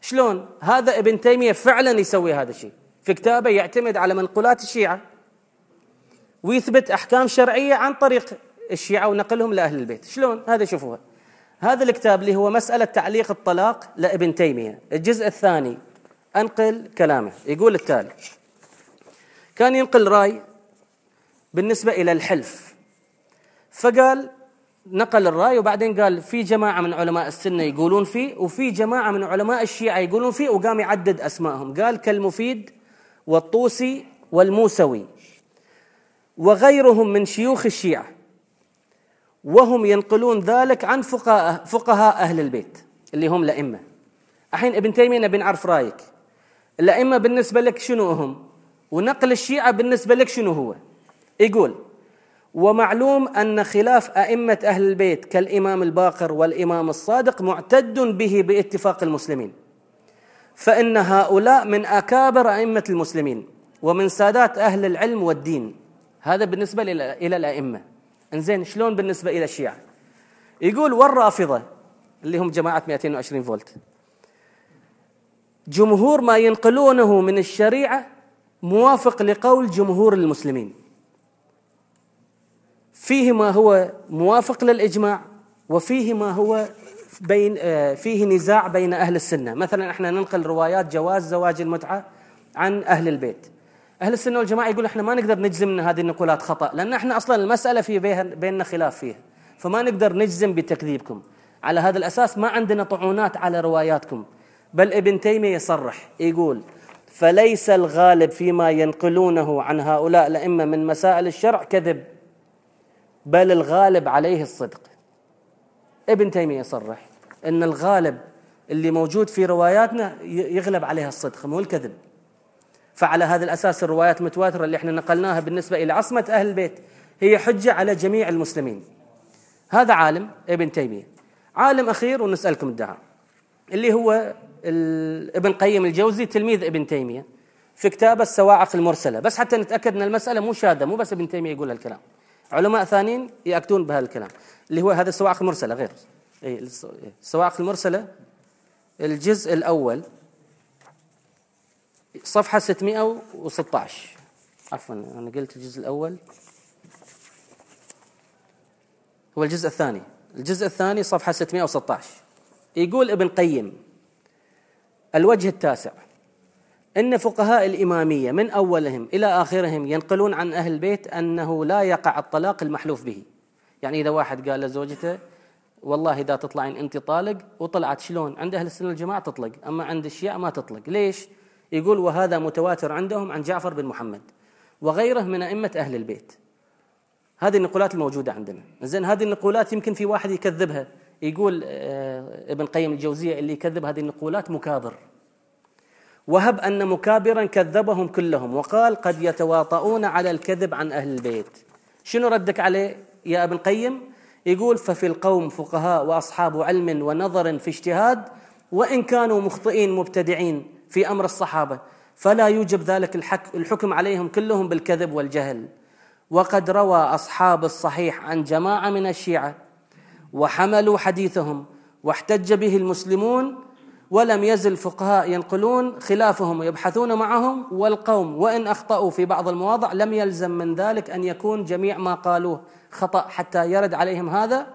[0.00, 2.72] شلون؟ هذا ابن تيمية فعلا يسوي هذا الشيء.
[3.02, 5.00] في كتابه يعتمد على منقولات الشيعة
[6.42, 8.24] ويثبت أحكام شرعية عن طريق
[8.70, 10.04] الشيعة ونقلهم لأهل البيت.
[10.04, 10.98] شلون؟ هذا شوفوها.
[11.60, 14.78] هذا الكتاب اللي هو مسألة تعليق الطلاق لابن تيمية.
[14.92, 15.78] الجزء الثاني
[16.36, 17.32] أنقل كلامه.
[17.46, 18.10] يقول التالي
[19.56, 20.42] كان ينقل رأي
[21.58, 22.74] بالنسبة إلى الحلف.
[23.70, 24.30] فقال
[24.86, 29.62] نقل الرأي وبعدين قال في جماعة من علماء السنة يقولون فيه وفي جماعة من علماء
[29.62, 31.74] الشيعة يقولون فيه وقام يعدد أسمائهم.
[31.74, 32.70] قال كالمفيد
[33.26, 35.06] والطوسي والموسوي
[36.36, 38.06] وغيرهم من شيوخ الشيعة
[39.44, 42.78] وهم ينقلون ذلك عن فقهاء, فقهاء أهل البيت
[43.14, 43.80] اللي هم الأئمة
[44.54, 45.96] الحين ابن تيمية نبي نعرف رأيك.
[46.80, 48.48] الأئمة بالنسبة لك شنو هم؟
[48.90, 50.74] ونقل الشيعة بالنسبة لك شنو هو؟
[51.40, 51.74] يقول
[52.54, 59.52] ومعلوم أن خلاف أئمة أهل البيت كالإمام الباقر والإمام الصادق معتد به باتفاق المسلمين
[60.54, 63.46] فإن هؤلاء من أكابر أئمة المسلمين
[63.82, 65.74] ومن سادات أهل العلم والدين.
[66.20, 67.82] هذا بالنسبة إلى الأئمة.
[68.34, 69.76] إنزين شلون بالنسبة إلى الشيعة؟
[70.60, 71.62] يقول والرافضة
[72.24, 73.74] اللي هم جماعة 220 فولت
[75.68, 78.06] جمهور ما ينقلونه من الشريعة
[78.62, 80.74] موافق لقول جمهور المسلمين.
[83.08, 85.20] فيه ما هو موافق للإجماع
[85.68, 86.68] وفيه ما هو
[87.20, 89.54] بين آه، فيه نزاع بين أهل السنة.
[89.54, 92.04] مثلا إحنا ننقل روايات جواز زواج المتعة
[92.56, 93.46] عن أهل البيت.
[94.02, 97.36] أهل السنة والجماعة يقول إحنا ما نقدر نجزم أن هذه النقولات خطأ لأن إحنا أصلا
[97.36, 99.16] المسألة في بيننا خلاف فيها.
[99.58, 101.22] فما نقدر نجزم بتكذيبكم.
[101.62, 104.24] على هذا الأساس ما عندنا طعونات على رواياتكم.
[104.74, 106.62] بل ابن تيمية يصرح يقول
[107.06, 112.17] فليس الغالب فيما ينقلونه عن هؤلاء الأئمة من مسائل الشرع كذب.
[113.28, 114.80] بل الغالب عليه الصدق.
[116.08, 117.06] ابن تيمية يصرح
[117.44, 118.18] أن الغالب
[118.70, 121.92] اللي موجود في رواياتنا يغلب عليها الصدق مو الكذب.
[122.94, 126.72] فعلى هذا الأساس الروايات المتواترة اللي إحنا نقلناها بالنسبة إلى عصمة أهل البيت
[127.20, 128.84] هي حجة على جميع المسلمين.
[129.70, 131.06] هذا عالم ابن تيمية.
[131.56, 132.98] عالم أخير ونسألكم الدعاء
[133.72, 134.34] اللي هو
[135.34, 137.26] ابن قيم الجوزي تلميذ ابن تيمية
[137.76, 139.20] في كتابه السواعق المرسلة.
[139.20, 141.98] بس حتى نتأكد أن المسألة مو شاذة مو بس ابن تيمية يقول هالكلام
[142.52, 144.28] علماء ثانيين يأكدون بهذا الكلام
[144.70, 145.90] اللي هو هذا السواعق المرسلة غير.
[146.42, 146.68] إيه،
[147.22, 148.08] السواعق المرسلة
[149.00, 150.02] الجزء الأول
[152.24, 154.16] صفحة 616
[154.72, 156.16] عفوا أنا قلت الجزء الأول.
[159.38, 160.02] هو الجزء الثاني.
[160.34, 162.10] الجزء الثاني صفحة 616
[162.76, 163.82] يقول ابن قيم
[165.14, 165.92] الوجه التاسع.
[166.98, 172.62] إن فقهاء الإمامية من أولهم إلى آخرهم ينقلون عن أهل البيت أنه لا يقع الطلاق
[172.62, 173.22] المحلوف به.
[173.82, 175.18] يعني إذا واحد قال لزوجته
[175.82, 180.38] والله إذا تطلعين أنت طالق وطلعت شلون؟ عند أهل السنة والجماعة تطلق أما عند الشيعة
[180.38, 180.82] ما تطلق.
[180.86, 181.28] ليش؟
[181.72, 184.20] يقول وهذا متواتر عندهم عن جعفر بن محمد
[184.82, 186.32] وغيره من أئمة أهل البيت.
[187.38, 188.60] هذه النقولات الموجودة عندنا.
[188.82, 190.86] زين هذه النقولات يمكن في واحد يكذبها.
[191.22, 194.94] يقول آه، ابن قيم الجوزية اللي يكذب هذه النقولات مكابر
[196.28, 201.58] وهب أن مكابرا كذبهم كلهم وقال قد يتواطؤون على الكذب عن أهل البيت.
[202.04, 204.00] شنو ردك عليه يا ابن القيم؟
[204.46, 208.24] يقول ففي القوم فقهاء وأصحاب علم ونظر في اجتهاد
[208.72, 211.78] وإن كانوا مخطئين مبتدعين في أمر الصحابة
[212.16, 213.16] فلا يوجب ذلك
[213.54, 215.68] الحكم عليهم كلهم بالكذب والجهل.
[216.30, 219.54] وقد روى أصحاب الصحيح عن جماعة من الشيعة
[220.32, 221.64] وحملوا حديثهم
[222.02, 223.67] واحتج به المسلمون
[224.10, 230.50] ولم يزل الفقهاء ينقلون خلافهم ويبحثون معهم والقوم وإن أخطأوا في بعض المواضع لم يلزم
[230.50, 234.66] من ذلك أن يكون جميع ما قالوه خطأ حتى يرد عليهم هذا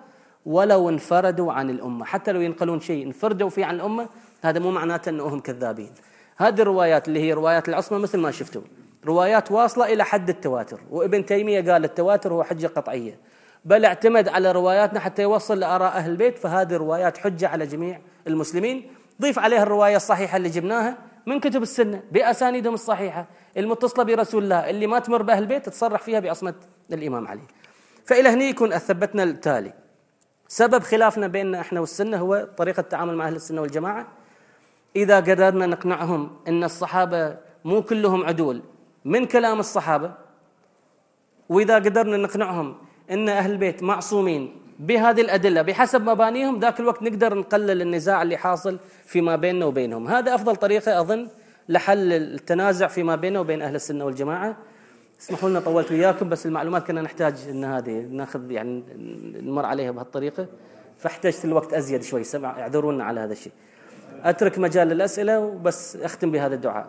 [0.46, 2.06] ولو انفردوا عن الأمة.
[2.06, 4.10] حتى لو ينقلون شيء انفردوا فيه عن الأمة
[4.42, 5.92] هذا مو معناته أنهم كذابين.
[6.38, 8.62] هذه الروايات اللي هي روايات العصمة مثل ما شفتوا
[9.06, 13.20] روايات واصلة إلى حد التواتر وابن تيمية قال التواتر هو حجة قطعية.
[13.66, 18.92] بل اعتمد على رواياتنا حتى يوصل لآراء أهل البيت فهذه الروايات حجة على جميع المسلمين.
[19.22, 23.26] ضيف عليها الرواية الصحيحة اللي جبناها من كتب السنة بأسانيدهم الصحيحة
[23.58, 26.54] المتصلة برسول الله اللي ما تمر بأهل البيت تصرح فيها بعصمة
[26.92, 27.42] الإمام علي.
[28.06, 29.74] فإلى هني يكون أثبتنا التالي.
[30.48, 34.08] سبب خلافنا بيننا إحنا والسنة هو طريقة التعامل مع أهل السنة والجماعة.
[34.96, 38.62] إذا قدرنا نقنعهم أن الصحابة مو كلهم عدول
[39.06, 40.12] من كلام الصحابة
[41.50, 42.78] وإذا قدرنا نقنعهم
[43.12, 48.80] أن أهل البيت معصومين بهذه الأدلة بحسب مبانيهم ذاك الوقت نقدر نقلل النزاع اللي حاصل
[49.06, 50.08] فيما بيننا وبينهم.
[50.08, 51.28] هذا أفضل طريقة أظن
[51.70, 54.58] لحل التنازع فيما بيننا وبين أهل السنة والجماعة.
[55.22, 58.84] اسمحوا لنا طولت وياكم بس المعلومات كنا نحتاج إن هذه ناخذ يعني
[59.42, 60.48] نمر عليها بهالطريقة.
[60.98, 63.54] فاحتجت الوقت أزيد شوي سمع اعذرونا على هذا الشيء.
[64.24, 66.88] أترك مجال للأسئلة وبس أختم بهذا الدعاء.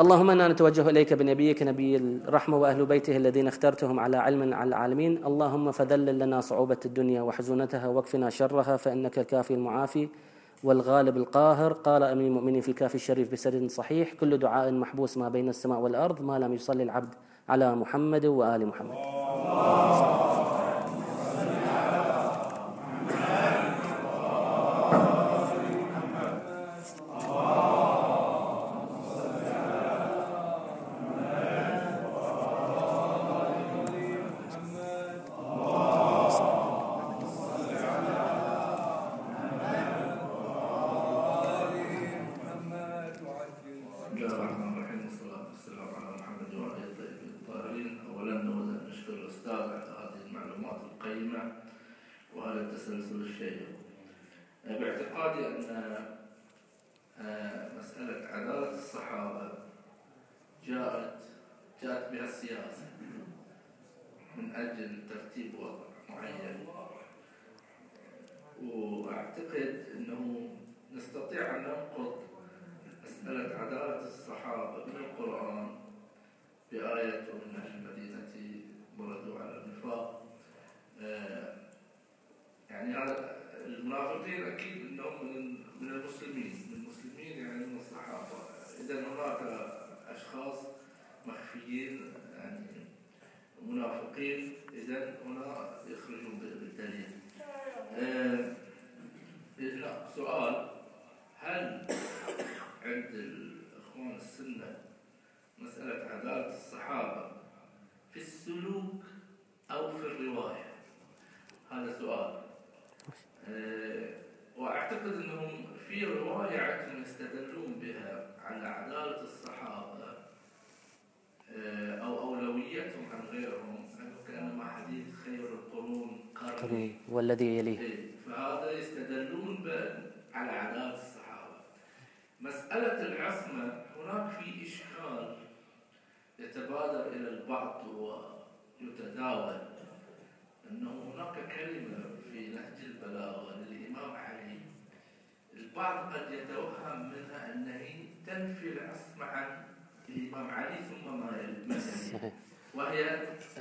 [0.00, 5.24] اللهم إنا نتوجه إليك بنبيك نبي الرحمة وأهل بيته الذين اخترتهم على علم على العالمين،
[5.26, 10.08] اللهم فذلل لنا صعوبة الدنيا وحزونتها واكفنا شرها فإنك الكافي المعافي
[10.64, 15.48] والغالب القاهر، قال أمير المؤمنين في الكافي الشريف بسند صحيح، كل دعاء محبوس ما بين
[15.48, 17.14] السماء والأرض ما لم يصلي العبد
[17.48, 18.96] على محمد وآل محمد.
[52.34, 53.66] وهذا التسلسل الشيء
[54.64, 56.16] باعتقادي أن
[57.20, 59.52] آه، مسألة عدالة الصحابة
[60.66, 61.18] جاءت
[61.82, 62.86] جاءت بها السياسة
[64.36, 66.66] من أجل ترتيب وضع معين.
[68.62, 70.50] وأعتقد أنه
[70.92, 72.18] نستطيع أن ننقض
[73.04, 75.68] مسألة عدالة الصحابة من القرآن
[76.72, 78.62] بآية من أهل المدينة
[78.98, 80.25] بردوا على النفاق.
[82.90, 83.12] يعني
[83.66, 88.38] المنافقين أكيد أنهم من من المسلمين من المسلمين يعني من الصحابة.
[88.80, 89.40] إذا هناك
[90.08, 90.58] أشخاص
[91.26, 92.66] مخفيين يعني
[93.66, 97.08] منافقين إذا هنا يخرجون بالدليل.
[97.94, 98.54] آه،
[99.58, 100.70] لا سؤال.
[101.40, 101.86] هل
[102.84, 104.76] عند الإخوان السنة
[105.58, 107.30] مسألة عدالة الصحابة
[108.12, 109.04] في السلوك
[109.70, 110.74] أو في الرواية؟
[111.70, 112.45] هذا سؤال.
[114.56, 119.96] وأعتقد أنهم في رواية عندهم يستدلون بها على عدالة الصحابة
[121.56, 127.80] آه، أو أولويتهم عن غيرهم أنه كأنما حديث خير القرون قرني والذي يليه.
[127.80, 129.70] إيه، فهذا يستدلون
[130.34, 131.56] على عدالة الصحابة.
[132.40, 135.36] مسألة العصمة هناك في إشكال
[136.38, 137.86] يتبادر إلى البعض
[138.80, 139.60] ويتداول.
[140.70, 144.58] أنه هناك كلمة في نهج البلاغة للإمام علي.
[145.54, 147.78] البعض قد يتوهم منها أنها
[148.26, 149.64] تنفي العصمة عن
[150.08, 151.80] الإمام علي ثم ما يلي
[152.12, 152.32] صحيح.
[152.74, 153.10] وهي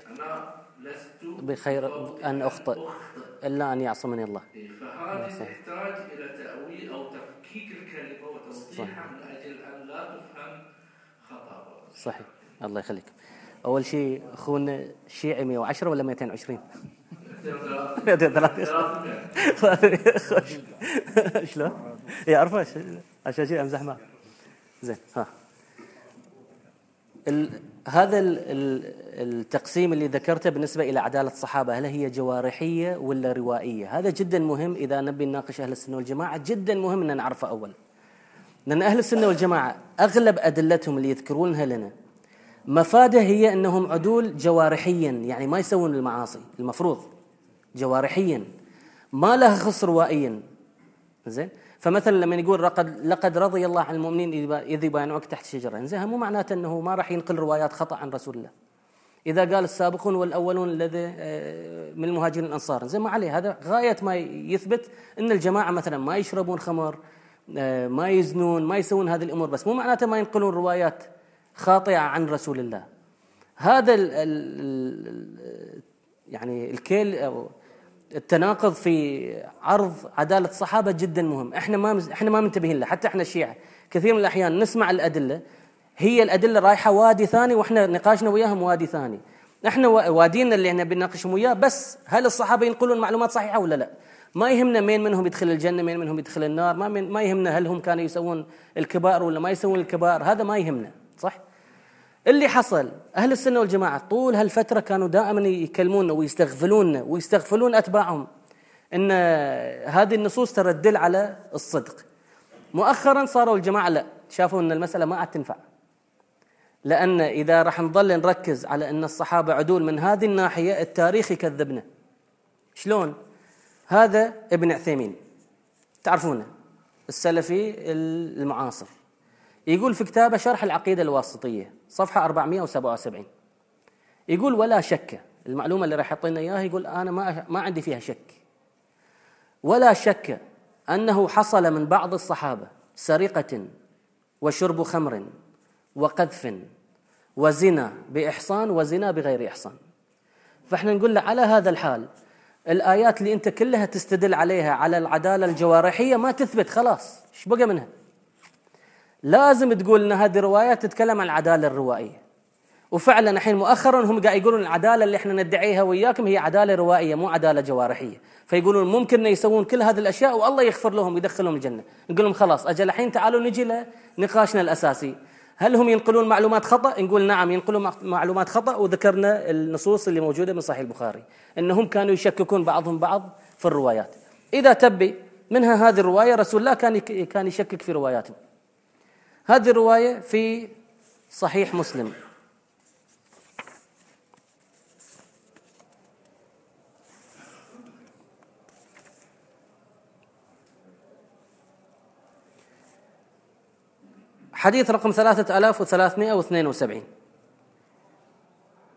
[0.07, 1.87] أنا لست بخير
[2.29, 2.89] أن أخطئ.
[3.43, 4.43] إلا أن يعصمني الله.
[4.55, 5.27] إيه، فهذه.
[5.27, 10.63] تحتاج إلى تأويل أو تفكيك الكلمة وتوضيحها من أجل أن لا تفهم
[11.29, 11.87] خطأ.
[11.93, 12.27] صحيح.
[12.63, 13.05] الله يخليك.
[13.65, 16.59] أول شيء أخونا شيعي 110 ولا 220
[21.53, 21.71] شلون؟
[22.27, 22.65] يعرفه
[23.25, 23.97] عشان شيء أمزح معه.
[24.83, 25.27] زين ها.
[27.27, 27.49] ال...
[27.87, 28.37] هذا ال...
[28.37, 28.93] ال...
[29.21, 34.75] التقسيم اللي ذكرته بالنسبة إلى عدالة الصحابة هل هي جوارحية ولا روائية؟ هذا جدا مهم
[34.75, 36.37] إذا نبي نناقش أهل السنة والجماعة.
[36.37, 37.71] جدا مهم أن نعرفه أول.
[38.65, 41.91] لأن أهل السنة والجماعة أغلب أدلتهم اللي يذكرونها لنا
[42.65, 47.14] مفاده هي أنهم عدول جوارحيا يعني ما يسوون المعاصي المفروض.
[47.75, 48.43] جوارحيا
[49.13, 50.41] ما لها خص روائيا
[51.27, 51.49] زين
[51.79, 56.17] فمثلا لما يقول لقد لقد رضي الله عن المؤمنين إذ يبايعونك تحت شجره زين مو
[56.17, 58.49] معناته إنه ما راح ينقل روايات خطأ عن رسول الله.
[59.27, 62.87] إذا قال السابقون والأولون الذي آه، من المهاجرين الأنصار.
[62.87, 63.37] زين ما عليه.
[63.37, 66.97] هذا غاية ما يثبت إن الجماعة مثلا ما يشربون خمر
[67.57, 69.67] آه، ما يزنون ما يسوون هذه الأمور بس.
[69.67, 71.03] مو معناته ما ينقلون روايات
[71.55, 72.85] خاطئة عن رسول الله.
[73.55, 75.81] هذا ال ال
[76.27, 77.49] يعني الكيل أو
[78.15, 79.25] التناقض في
[79.61, 83.55] عرض عدالة الصحابة جدا مهم، إحنا ما إحنا ما منتبهين له، حتى إحنا الشيعه
[83.91, 85.41] كثير من الأحيان نسمع الأدلة
[85.97, 89.19] هي الأدلة رايحة وادي ثاني وإحنا نقاشنا وياهم وادي ثاني.
[89.67, 93.89] إحنا وا- وادينا اللي إحنا بنناقشهم وياه بس هل الصحابة ينقلون معلومات صحيحة ولا لا؟
[94.35, 97.67] ما يهمنا مين منهم يدخل الجنة، مين منهم يدخل النار، ما من ما يهمنا هل
[97.67, 98.45] هم كانوا يسوون
[98.77, 101.37] الكبائر ولا ما يسوون الكبائر، هذا ما يهمنا، صح؟
[102.27, 102.91] اللي حصل.
[103.15, 108.27] أهل السنة والجماعة طول هالفترة كانوا دائما يكلمونا ويستغفلوننا ويستغفلون أتباعهم
[108.93, 109.11] إن
[109.85, 112.05] هذه النصوص ترى تدل على الصدق.
[112.73, 115.55] مؤخرا صاروا الجماعة لا شافوا إن المسألة ما عاد تنفع.
[116.83, 121.83] لأن إذا راح نظل نركز على إن الصحابة عدول من هذه الناحية التاريخ يكذبنا.
[122.73, 123.13] شلون؟
[123.87, 125.15] هذا ابن عثيمين.
[126.03, 126.45] تعرفونه؟
[127.09, 128.87] السلفي المعاصر.
[129.67, 131.74] يقول في كتابه شرح العقيدة الواسطية.
[131.89, 133.25] صفحة 477
[134.27, 138.33] يقول ولا شك المعلومة اللي راح يعطينا إياها يقول أنا ما ما عندي فيها شك.
[139.63, 140.41] ولا شك
[140.89, 143.65] أنه حصل من بعض الصحابة سرقة
[144.41, 145.25] وشرب خمر
[145.95, 146.53] وقذف
[147.35, 149.73] وزنا بإحصان وزنا بغير إحصان.
[150.69, 152.07] فإحنا نقول له على هذا الحال
[152.69, 157.87] الآيات اللي أنت كلها تستدل عليها على العدالة الجوارحية ما تثبت خلاص إيش بقى منها؟
[159.25, 162.21] لازم تقول إن هذه روايات تتكلم عن العدالة الروائية.
[162.91, 167.29] وفعلا الحين مؤخرا هم قاعد يقولون العدالة اللي إحنا ندعيها وياكم هي عدالة روائية مو
[167.29, 168.21] عدالة جوارحية.
[168.45, 171.83] فيقولون ممكن ان يسوون كل هذه الأشياء والله يغفر لهم ويدخلهم الجنة.
[172.09, 173.67] نقول لهم خلاص أجل الحين تعالوا نجي
[174.17, 175.15] لنقاشنا الأساسي.
[175.57, 178.75] هل هم ينقلون معلومات خطأ؟ نقول نعم ينقلون معلومات خطأ.
[178.75, 181.23] وذكرنا النصوص اللي موجودة من صحيح البخاري
[181.57, 184.15] إنهم كانوا يشككون بعضهم بعض في الروايات.
[184.53, 185.15] إذا تبي
[185.51, 188.35] منها هذه الرواية رسول الله كان كان يشكك في رواياتهم.
[189.47, 190.67] هذه الرواية في
[191.31, 192.13] صحيح مسلم.
[204.53, 207.03] حديث رقم 3372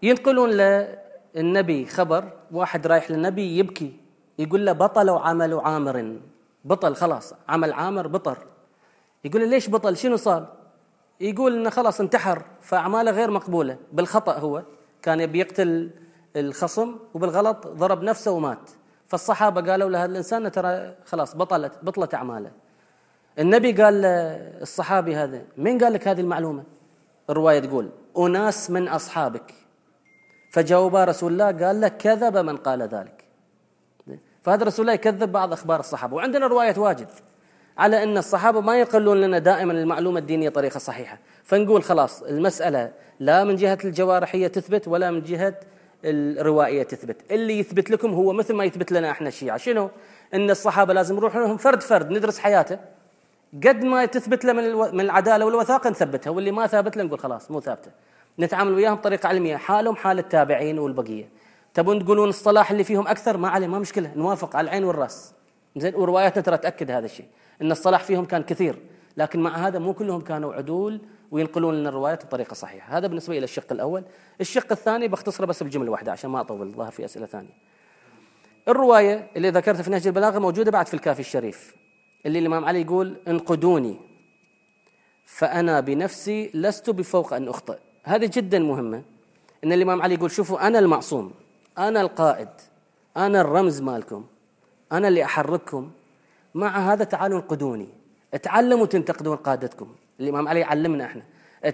[0.03, 3.96] ينقلون للنبي خبر واحد رايح للنبي يبكي
[4.38, 6.20] يقول له بطل عمل عامر.
[6.64, 8.36] بطل خلاص عمل عامر بطل
[9.25, 10.47] يقول ليش بطل؟ شنو صار؟
[11.21, 13.77] يقول إنه خلاص انتحر فأعماله غير مقبولة.
[13.93, 14.62] بالخطأ هو
[15.03, 15.91] كان يبي يقتل
[16.37, 18.71] الخصم وبالغلط ضرب نفسه ومات.
[19.07, 22.51] فالصحابة قالوا له هذا الإنسان ترى خلاص بطلت بطلت أعماله.
[23.39, 26.64] النبي قال للصحابي هذا من قال لك هذه المعلومة؟
[27.31, 29.55] الرواية تقول أناس من أصحابك.
[30.53, 33.25] فجاوبا رسول الله قال له كذب من قال ذلك.
[34.43, 36.16] فهذا رسول الله يكذب بعض أخبار الصحابة.
[36.16, 37.09] وعندنا روايات واجد.
[37.79, 41.18] على أن الصحابة ما يقلون لنا دائما المعلومة الدينية طريقة صحيحة.
[41.45, 45.55] فنقول خلاص المسألة لا من جهة الجوارحية تثبت ولا من جهة
[46.05, 47.16] الروائية تثبت.
[47.31, 49.91] اللي يثبت لكم هو مثل ما يثبت لنا إحنا الشيعه شنو؟
[50.35, 52.79] إن الصحابة لازم نروح لهم فرد فرد ندرس حياته.
[53.66, 57.51] قد ما تثبت له من من العدالة والوثاقه نثبتها واللي ما ثابت له نقول خلاص
[57.51, 57.91] مو ثابتة.
[58.39, 61.29] نتعامل وياهم بطريقة علمية حالهم حال التابعين والبقية.
[61.74, 65.33] تبون تقولون الصلاح اللي فيهم أكثر؟ ما عليه ما مشكلة نوافق على العين والرأس.
[65.76, 67.26] زين ورواياتنا ترى تأكد هذا الشيء.
[67.62, 68.78] إن الصلاح فيهم كان كثير
[69.16, 71.00] لكن مع هذا مو كلهم كانوا عدول
[71.30, 72.98] وينقلون لنا الروايات بطريقة صحيحة.
[72.98, 74.04] هذا بالنسبة إلى الشق الأول.
[74.40, 77.52] الشق الثاني بختصره بس بجمله واحدة عشان ما أطول الظاهر في أسئلة ثانية.
[78.68, 81.74] الرواية اللي ذكرتها في نهج البلاغة موجودة بعد في الكافي الشريف
[82.26, 83.96] اللي الإمام علي يقول انقدوني
[85.24, 87.78] فأنا بنفسي لست بفوق أن أخطئ.
[88.04, 89.02] هذه جدا مهمة
[89.64, 91.32] إن الإمام علي يقول شوفوا أنا المعصوم
[91.78, 92.48] أنا القائد
[93.16, 94.24] أنا الرمز مالكم
[94.92, 95.90] أنا اللي أحرككم
[96.55, 97.88] مع هذا تعالوا انقدوني
[98.42, 99.94] تعلموا تنتقدون قادتكم.
[100.20, 101.22] الإمام علي علمنا إحنا.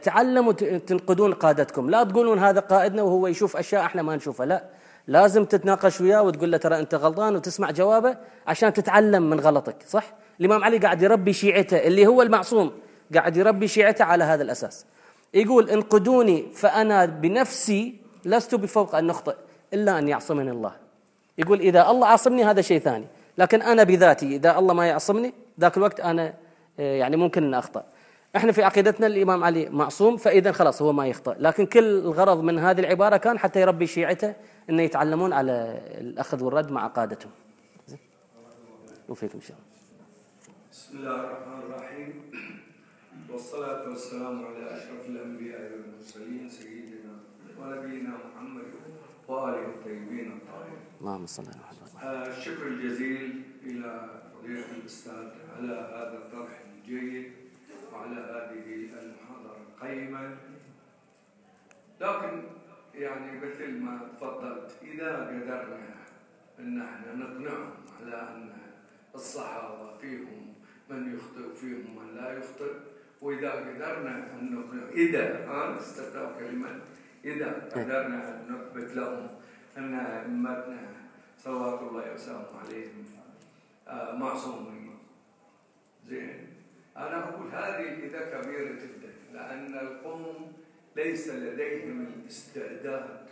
[0.02, 1.90] تعلموا تنقدون قادتكم.
[1.90, 4.46] لا تقولون هذا قائدنا وهو يشوف أشياء إحنا ما نشوفها.
[4.46, 4.64] لا.
[5.06, 8.16] لازم تتناقش وياه وتقول له ترى أنت غلطان وتسمع جوابه
[8.46, 9.76] عشان تتعلم من غلطك.
[9.88, 12.72] صح؟ الإمام علي قاعد يربي شيعته اللي هو المعصوم.
[13.14, 14.86] قاعد يربي شيعته على هذا الأساس.
[15.34, 19.34] يقول انقدوني فأنا بنفسي لست بفوق ان نخطئ
[19.74, 20.72] إلا أن يعصمني الله.
[21.38, 23.06] يقول إذا الله عاصمني هذا شيء ثاني.
[23.38, 26.34] لكن أنا بذاتي إذا الله ما يعصمني ذاك الوقت أنا
[26.78, 27.84] آه، يعني ممكن أن أخطأ.
[28.36, 31.36] إحنا في عقيدتنا الإمام علي معصوم فإذا خلاص هو ما يخطأ.
[31.38, 34.34] لكن كل الغرض من هذه العبارة كان حتى يربي شيعته
[34.70, 37.30] إنه يتعلمون على الأخذ والرد مع قادتهم.
[39.08, 39.68] وفيكم ان شاء الله
[40.72, 42.30] بسم الله الرحمن الرحيم.
[43.30, 47.14] والصلاة والسلام على أشرف الأنبياء والمرسلين سيدنا
[47.60, 48.64] ونبينا محمد
[49.28, 50.78] وآله الطيبين الطاهرين.
[51.00, 51.83] اللهم صل على محمد.
[52.04, 57.32] آه، الشكر الجزيل إلى فضيلة الأستاذ على هذا الطرح الجيد
[57.92, 60.36] وعلى هذه المحاضرة القيمة.
[62.00, 62.42] لكن
[62.94, 65.94] يعني مثل ما تفضلت إذا قدرنا
[66.58, 68.50] أن إحنا نقنعهم على أن
[69.14, 70.54] الصحابة فيهم
[70.90, 72.72] من يخطئ وفيهم من لا يخطئ
[73.20, 76.80] وإذا قدرنا أن نقنع إذا أنا استخدام كلمة
[77.24, 79.28] إذا قدرنا أن نثبت لهم
[79.76, 81.03] أن أئمتنا
[81.44, 83.04] صلوات الله وسلامه عليهم
[83.88, 84.98] آه، معصومين
[86.08, 86.46] زين.
[86.96, 90.52] أنا أقول هذه إذا كبيرة جدا لأن القوم
[90.96, 93.26] ليس لديهم الاستعداد.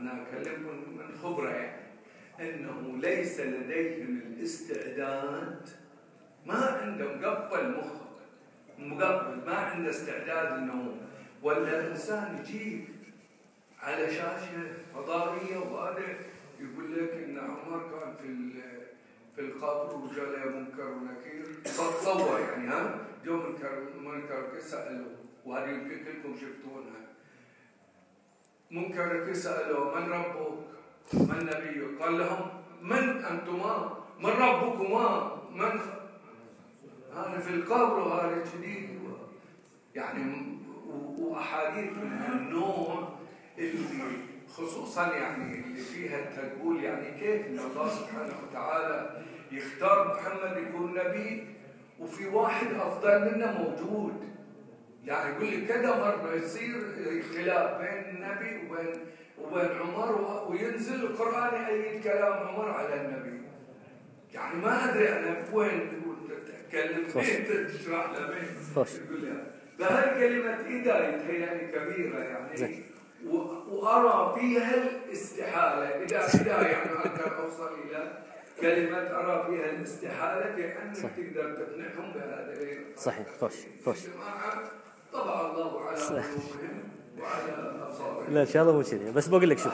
[0.00, 1.84] أنا أكلمكم من خبرة يعني.
[2.40, 5.68] إنه ليس لديهم الاستعداد.
[6.46, 8.04] ما عنده مقفل مخه
[8.78, 10.96] مقفل ما عنده استعداد انه
[11.42, 12.88] ولا انسان يجيك
[13.82, 16.02] على شاشة فضائية وهذا
[16.60, 18.60] يقول لك إن عمر كان في
[19.34, 26.36] في القبر وجاء منكر ونكير تصور يعني ها جو منكر منكر سألوه وهذه يمكن كلكم
[26.36, 27.00] شفتونها
[28.70, 30.64] منكر نكير سألوه من ربك؟
[31.14, 32.48] من نبيك؟ قال لهم
[32.82, 35.80] من أنتما؟ من ربكما؟ من
[37.14, 39.00] هذا في القبر وهذا جديد
[39.94, 40.58] يعني
[41.18, 43.08] وأحاديث من هالنوع
[43.58, 49.22] اللي خصوصا يعني اللي فيها تقول يعني كيف إن الله سبحانه وتعالى
[49.52, 51.46] يختار محمد يكون نبي
[52.00, 54.24] وفي واحد أفضل منه موجود.
[55.04, 56.82] يعني يقول لك كذا مرة يصير
[57.34, 59.00] خلاف بين النبي وبين
[59.42, 63.40] وبين عمر وينزل القرآن يأيد كلام عمر على النبي.
[64.34, 65.90] يعني ما أدري أنا وين
[66.46, 68.26] تتكلم فين تشرح له
[68.74, 69.46] فين يقول لها
[69.78, 72.84] فهالكلمة إذا يتهيألي كبيرة يعني.
[73.70, 75.84] وأرى فيها الاستحالة.
[75.84, 78.12] إذا إذا يعني أقدر أوصل إلى
[78.60, 82.54] كلمة أرى فيها الاستحالة بأنك تقدر تقنعهم بهذا
[82.96, 83.26] صحيح.
[83.40, 83.52] خوش
[83.84, 83.98] خوش
[85.12, 86.82] طبع الله على قلوبهم
[87.18, 88.34] وعلى أبصارهم.
[88.34, 89.72] لا إن شاء الله مو كذي بس بقول لك شوف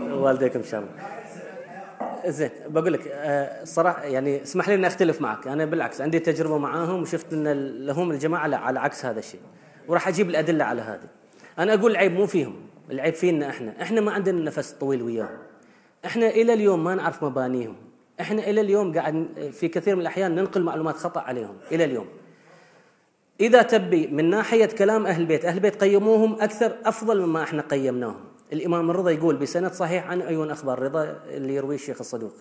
[0.00, 0.92] والديكم إن شاء الله.
[2.30, 5.46] زين بقول لك آه، صراحة يعني اسمح لي إني أختلف معك.
[5.46, 7.52] أنا بالعكس عندي تجربة معاهم وشفت إن
[7.86, 9.40] لهم الجماعة لا على عكس هذا الشيء.
[9.88, 11.08] وراح أجيب الأدلة على هذا
[11.58, 12.65] أنا أقول العيب مو فيهم.
[12.90, 13.82] العيب فينا إحنا.
[13.82, 15.38] إحنا ما عندنا نفس طويل وياهم
[16.04, 17.76] إحنا إلى اليوم ما نعرف مبانيهم.
[18.20, 21.56] إحنا إلى اليوم قاعد في كثير من الأحيان ننقل معلومات خطأ عليهم.
[21.72, 22.06] إلى اليوم.
[23.40, 28.24] إذا تبي من ناحية كلام أهل البيت أهل البيت قيموهم أكثر أفضل مما إحنا قيمناهم.
[28.52, 32.34] الإمام الرضا يقول بسند صحيح عن ايون أخبار رضا اللي يرويه الشيخ الصدوق.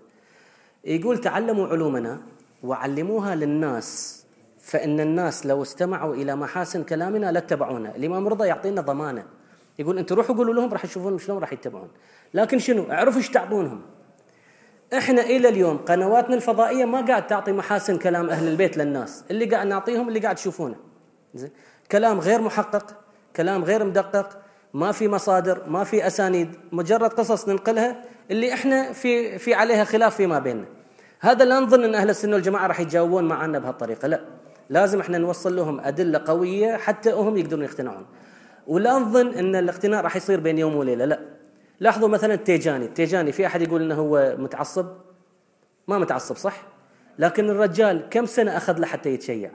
[0.85, 2.21] يقول تعلموا علومنا
[2.63, 4.21] وعلموها للناس
[4.59, 7.95] فإن الناس لو استمعوا إلى محاسن كلامنا لاتبعونا.
[7.95, 9.25] الإمام الرضا يعطينا ضمانة.
[9.79, 11.89] يقول أنتم روحوا قولوا لهم راح يشوفون شلون راح يتبعون.
[12.33, 13.81] لكن شنو؟ اعرفوا إيش تعطونهم
[14.97, 19.23] إحنا إلى اليوم قنواتنا الفضائية ما قاعد تعطي محاسن كلام أهل البيت للناس.
[19.31, 20.75] اللي قاعد نعطيهم اللي قاعد تشوفونه
[21.33, 21.49] زين؟
[21.91, 22.95] كلام غير محقق
[23.35, 24.37] كلام غير مدقق
[24.73, 26.49] ما في مصادر ما في أسانيد.
[26.71, 30.65] مجرد قصص ننقلها اللي إحنا في في عليها خلاف فيما بيننا.
[31.19, 34.21] هذا لا نظن إن أهل السنة والجماعة راح يجاوبون معنا بهالطريقة لا.
[34.69, 38.05] لازم إحنا نوصل لهم أدلة قوية حتى هم يقدرون يقتنعون.
[38.67, 41.19] ولا نظن أن الاقتناع راح يصير بين يوم وليلة لا.
[41.79, 44.87] لاحظوا مثلا التيجاني التيجاني في أحد يقول إنه هو متعصب؟
[45.87, 46.61] ما متعصب صح؟
[47.19, 49.51] لكن الرجال كم سنة أخذ له حتى يتشيع؟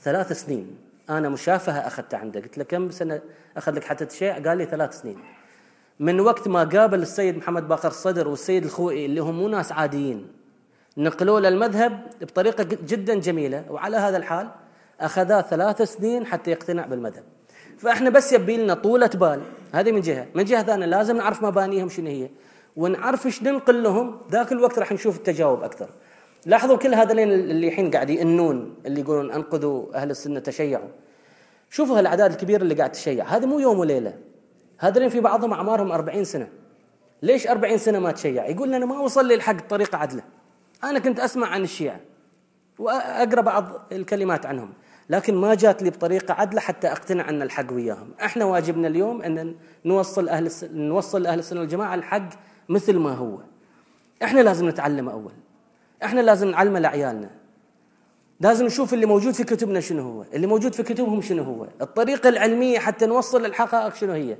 [0.00, 0.76] ثلاث سنين.
[1.10, 2.40] أنا مشافهة اخذتها عنده.
[2.40, 3.20] قلت له كم سنة
[3.56, 5.18] أخذ لك حتى تشيع قال لي ثلاث سنين.
[6.00, 10.26] من وقت ما قابل السيد محمد باقر الصدر والسيد الخوئي اللي هم مو ناس عاديين
[10.96, 14.48] نقلوا له المذهب بطريقة جدا جميلة وعلى هذا الحال
[15.00, 17.24] اخذا ثلاث سنين حتى يقتنع بالمذهب.
[17.78, 19.40] فاحنا بس يبي لنا طولة بال
[19.72, 20.26] هذه من جهة.
[20.34, 22.28] من جهة ثانية لازم نعرف مبانيهم شنو هي.
[22.76, 24.20] ونعرف إيش ننقل لهم.
[24.30, 25.88] ذاك الوقت راح نشوف التجاوب أكثر.
[26.46, 30.88] لاحظوا كل هذولين اللي الحين قاعد ينون اللي يقولون أنقذوا أهل السنة تشيعوا.
[31.70, 33.24] شوفوا هالأعداد الكبيرة اللي قاعد تشيع.
[33.24, 34.14] هذا مو يوم وليلة.
[34.78, 36.48] هذولين في بعضهم أعمارهم 40 سنة.
[37.22, 40.22] ليش 40 سنة ما تشيع؟ يقول أنا ما وصل لي الحق بطريقه عدله.
[40.84, 42.00] أنا كنت أسمع عن الشيعة.
[42.78, 44.72] وأقرأ بعض الكلمات عنهم.
[45.10, 48.10] لكن ما جات لي بطريقة عدلة حتى أقتنع أن الحق وياهم.
[48.24, 49.54] إحنا واجبنا اليوم أن
[49.84, 52.28] نوصل أهل نوصل أهل السنة والجماعة الحق
[52.68, 53.38] مثل ما هو.
[54.22, 55.32] إحنا لازم نتعلم أول.
[56.04, 57.30] إحنا لازم نعلمه لعيالنا.
[58.40, 60.24] لازم نشوف اللي موجود في كتبنا شنو هو.
[60.32, 61.66] اللي موجود في كتبهم شنو هو.
[61.80, 64.36] الطريقة العلمية حتى نوصل للحقائق شنو هي.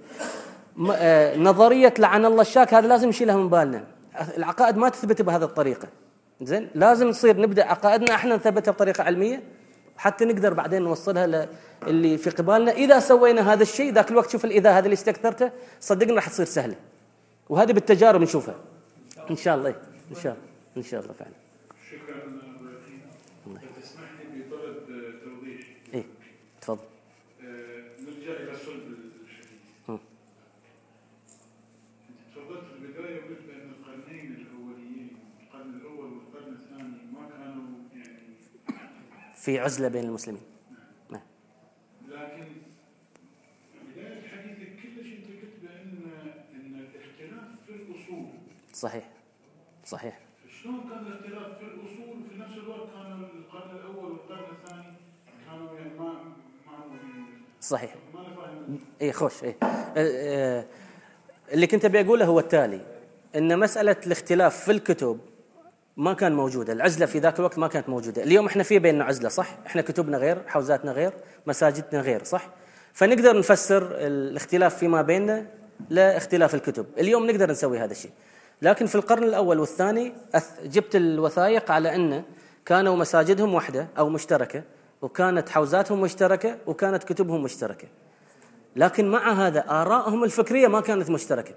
[0.93, 3.85] آه، نظرية لعن الله الشاك هذا لازم نشيلها من بالنا.
[4.37, 5.89] العقائد ما تثبت بهذه الطريقة.
[6.43, 8.15] زين؟ لازم نصير نبدأ عقائدنا.
[8.15, 9.43] إحنا نثبتها بطريقة علمية.
[9.99, 11.49] حتى نقدر بعدين نوصلها
[11.87, 12.73] اللي في قبالنا.
[12.73, 16.77] إذا سوينا هذا الشيء ذاك الوقت شوف الاذا هذا اللي استكثرته صدقني راح تصير سهلة.
[17.49, 18.55] وهذه بالتجارب نشوفها.
[19.31, 19.75] إن شاء الله
[20.11, 20.45] إن شاء الله
[20.77, 21.33] إن شاء الله فعلا.
[26.61, 26.85] تفضل
[27.43, 28.83] آه، نرجع إلى صلب
[29.25, 30.01] الحديث
[32.35, 35.11] تفضلت في البدايه وقلت بان القرنين الاوليين
[35.43, 38.35] القرن الأول والقرن الثاني ما كانوا يعني
[39.39, 40.43] في عزلة بين المسلمين.
[41.11, 41.21] نعم.
[42.11, 42.45] لكن
[43.97, 46.11] بداية حديثك كلش انت قلت بان
[46.55, 48.27] إن الاختلاف في الأصول.
[48.73, 49.11] صحيح.
[49.85, 50.19] صحيح.
[50.63, 54.95] شلون كان الاختلاف في الأصول؟ وفي نفس الوقت كان القرن الأول والقرن الثاني
[55.47, 56.29] كانوا يعني ما
[57.61, 57.95] صحيح.
[59.03, 59.55] اي خوش اي
[61.53, 62.87] اللي كنت أبي أقوله هو التالي.
[63.37, 65.21] إن مسألة الاختلاف في الكتب
[65.99, 66.73] ما كان موجودة.
[66.73, 68.23] العزلة في ذاك الوقت ما كانت موجودة.
[68.23, 71.13] اليوم إحنا في بيننا عزلة صح؟ إحنا كتبنا غير حوزاتنا غير
[71.47, 72.49] مساجدنا غير صح؟
[72.93, 75.47] فنقدر نفسر الاختلاف فيما بيننا
[75.91, 76.87] لاختلاف الكتب.
[76.99, 78.11] اليوم نقدر نسوي هذا الشيء.
[78.63, 80.13] لكن في القرن الأول والثاني
[80.65, 82.23] جبت الوثائق على أن
[82.67, 84.63] كانوا مساجدهم واحدة أو مشتركة
[85.03, 87.89] وكانت حوزاتهم مشتركة وكانت كتبهم مشتركة.
[88.77, 91.55] لكن مع هذا آرائهم الفكرية ما كانت مشتركة.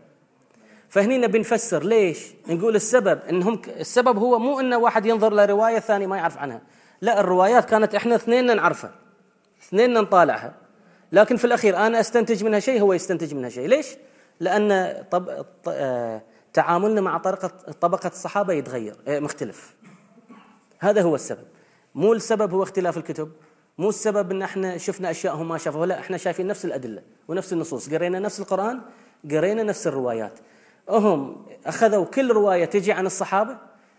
[0.92, 6.08] فهني نبي نفسر ليش؟ نقول السبب إنهم السبب هو مو إن واحد ينظر لرواية ثاني
[6.08, 6.62] ما يعرف عنها.
[7.02, 8.92] لا الروايات كانت إحنا اثنين نعرفها
[9.64, 10.54] اثنين نطالعها.
[11.12, 13.68] لكن في الأخير أنا أستنتج منها شيء هو يستنتج منها شيء.
[13.68, 13.88] ليش؟
[14.40, 15.46] لأن طب...
[15.68, 16.22] آه،
[16.54, 17.48] تعاملنا مع طريقه
[17.82, 19.76] طبقة الصحابة يتغير آه، مختلف.
[20.80, 21.48] هذا هو السبب.
[21.96, 23.32] مو السبب هو اختلاف الكتب
[23.78, 27.54] مو السبب إن إحنا شفنا أشياء هم ما شافوها لا إحنا شايفين نفس الأدلة ونفس
[27.54, 27.90] النصوص.
[27.90, 28.82] قرينا نفس القرآن
[29.32, 30.40] قرينا نفس الروايات.
[30.98, 33.58] هم أخذوا كل رواية تجي عن الصحابة؟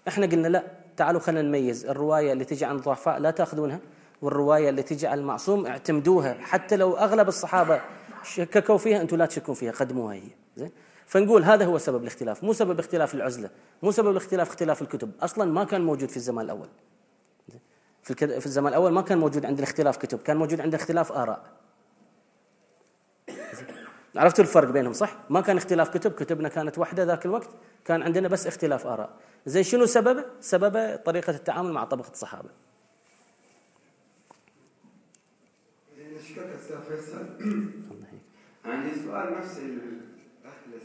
[0.08, 0.62] إحنا قلنا لا.
[0.96, 1.86] تعالوا خلينا نميز.
[1.86, 3.80] الرواية اللي تجي عن الضعفاء لا تأخذونها
[4.22, 6.36] والرواية اللي تجي عن المعصوم اعتمدوها.
[6.40, 7.80] حتى لو أغلب الصحابة
[8.24, 10.22] شككوا فيها أنتم لا تشكون فيها قدموها هي.
[10.56, 10.70] زين؟
[11.06, 12.44] فنقول هذا هو سبب الاختلاف.
[12.44, 13.50] مو سبب اختلاف العزلة.
[13.82, 15.10] مو سبب الاختلاف اختلاف الكتب.
[15.20, 16.68] أصلا ما كان موجود في الزمان الأول.
[18.02, 20.18] في في الزمان الأول ما كان موجود عندنا اختلاف كتب.
[20.18, 21.42] كان موجود عندنا اختلاف آراء.
[24.16, 27.50] عرفتوا الفرق بينهم صح؟ ما كان اختلاف كتب كتبنا كانت واحدة ذاك الوقت
[27.84, 29.10] كان عندنا بس اختلاف آراء
[29.46, 32.48] زين شنو سببه؟ سببه طريقة التعامل مع طبقة الصحابة
[38.64, 40.78] عندي سؤال نفس الاخ اللي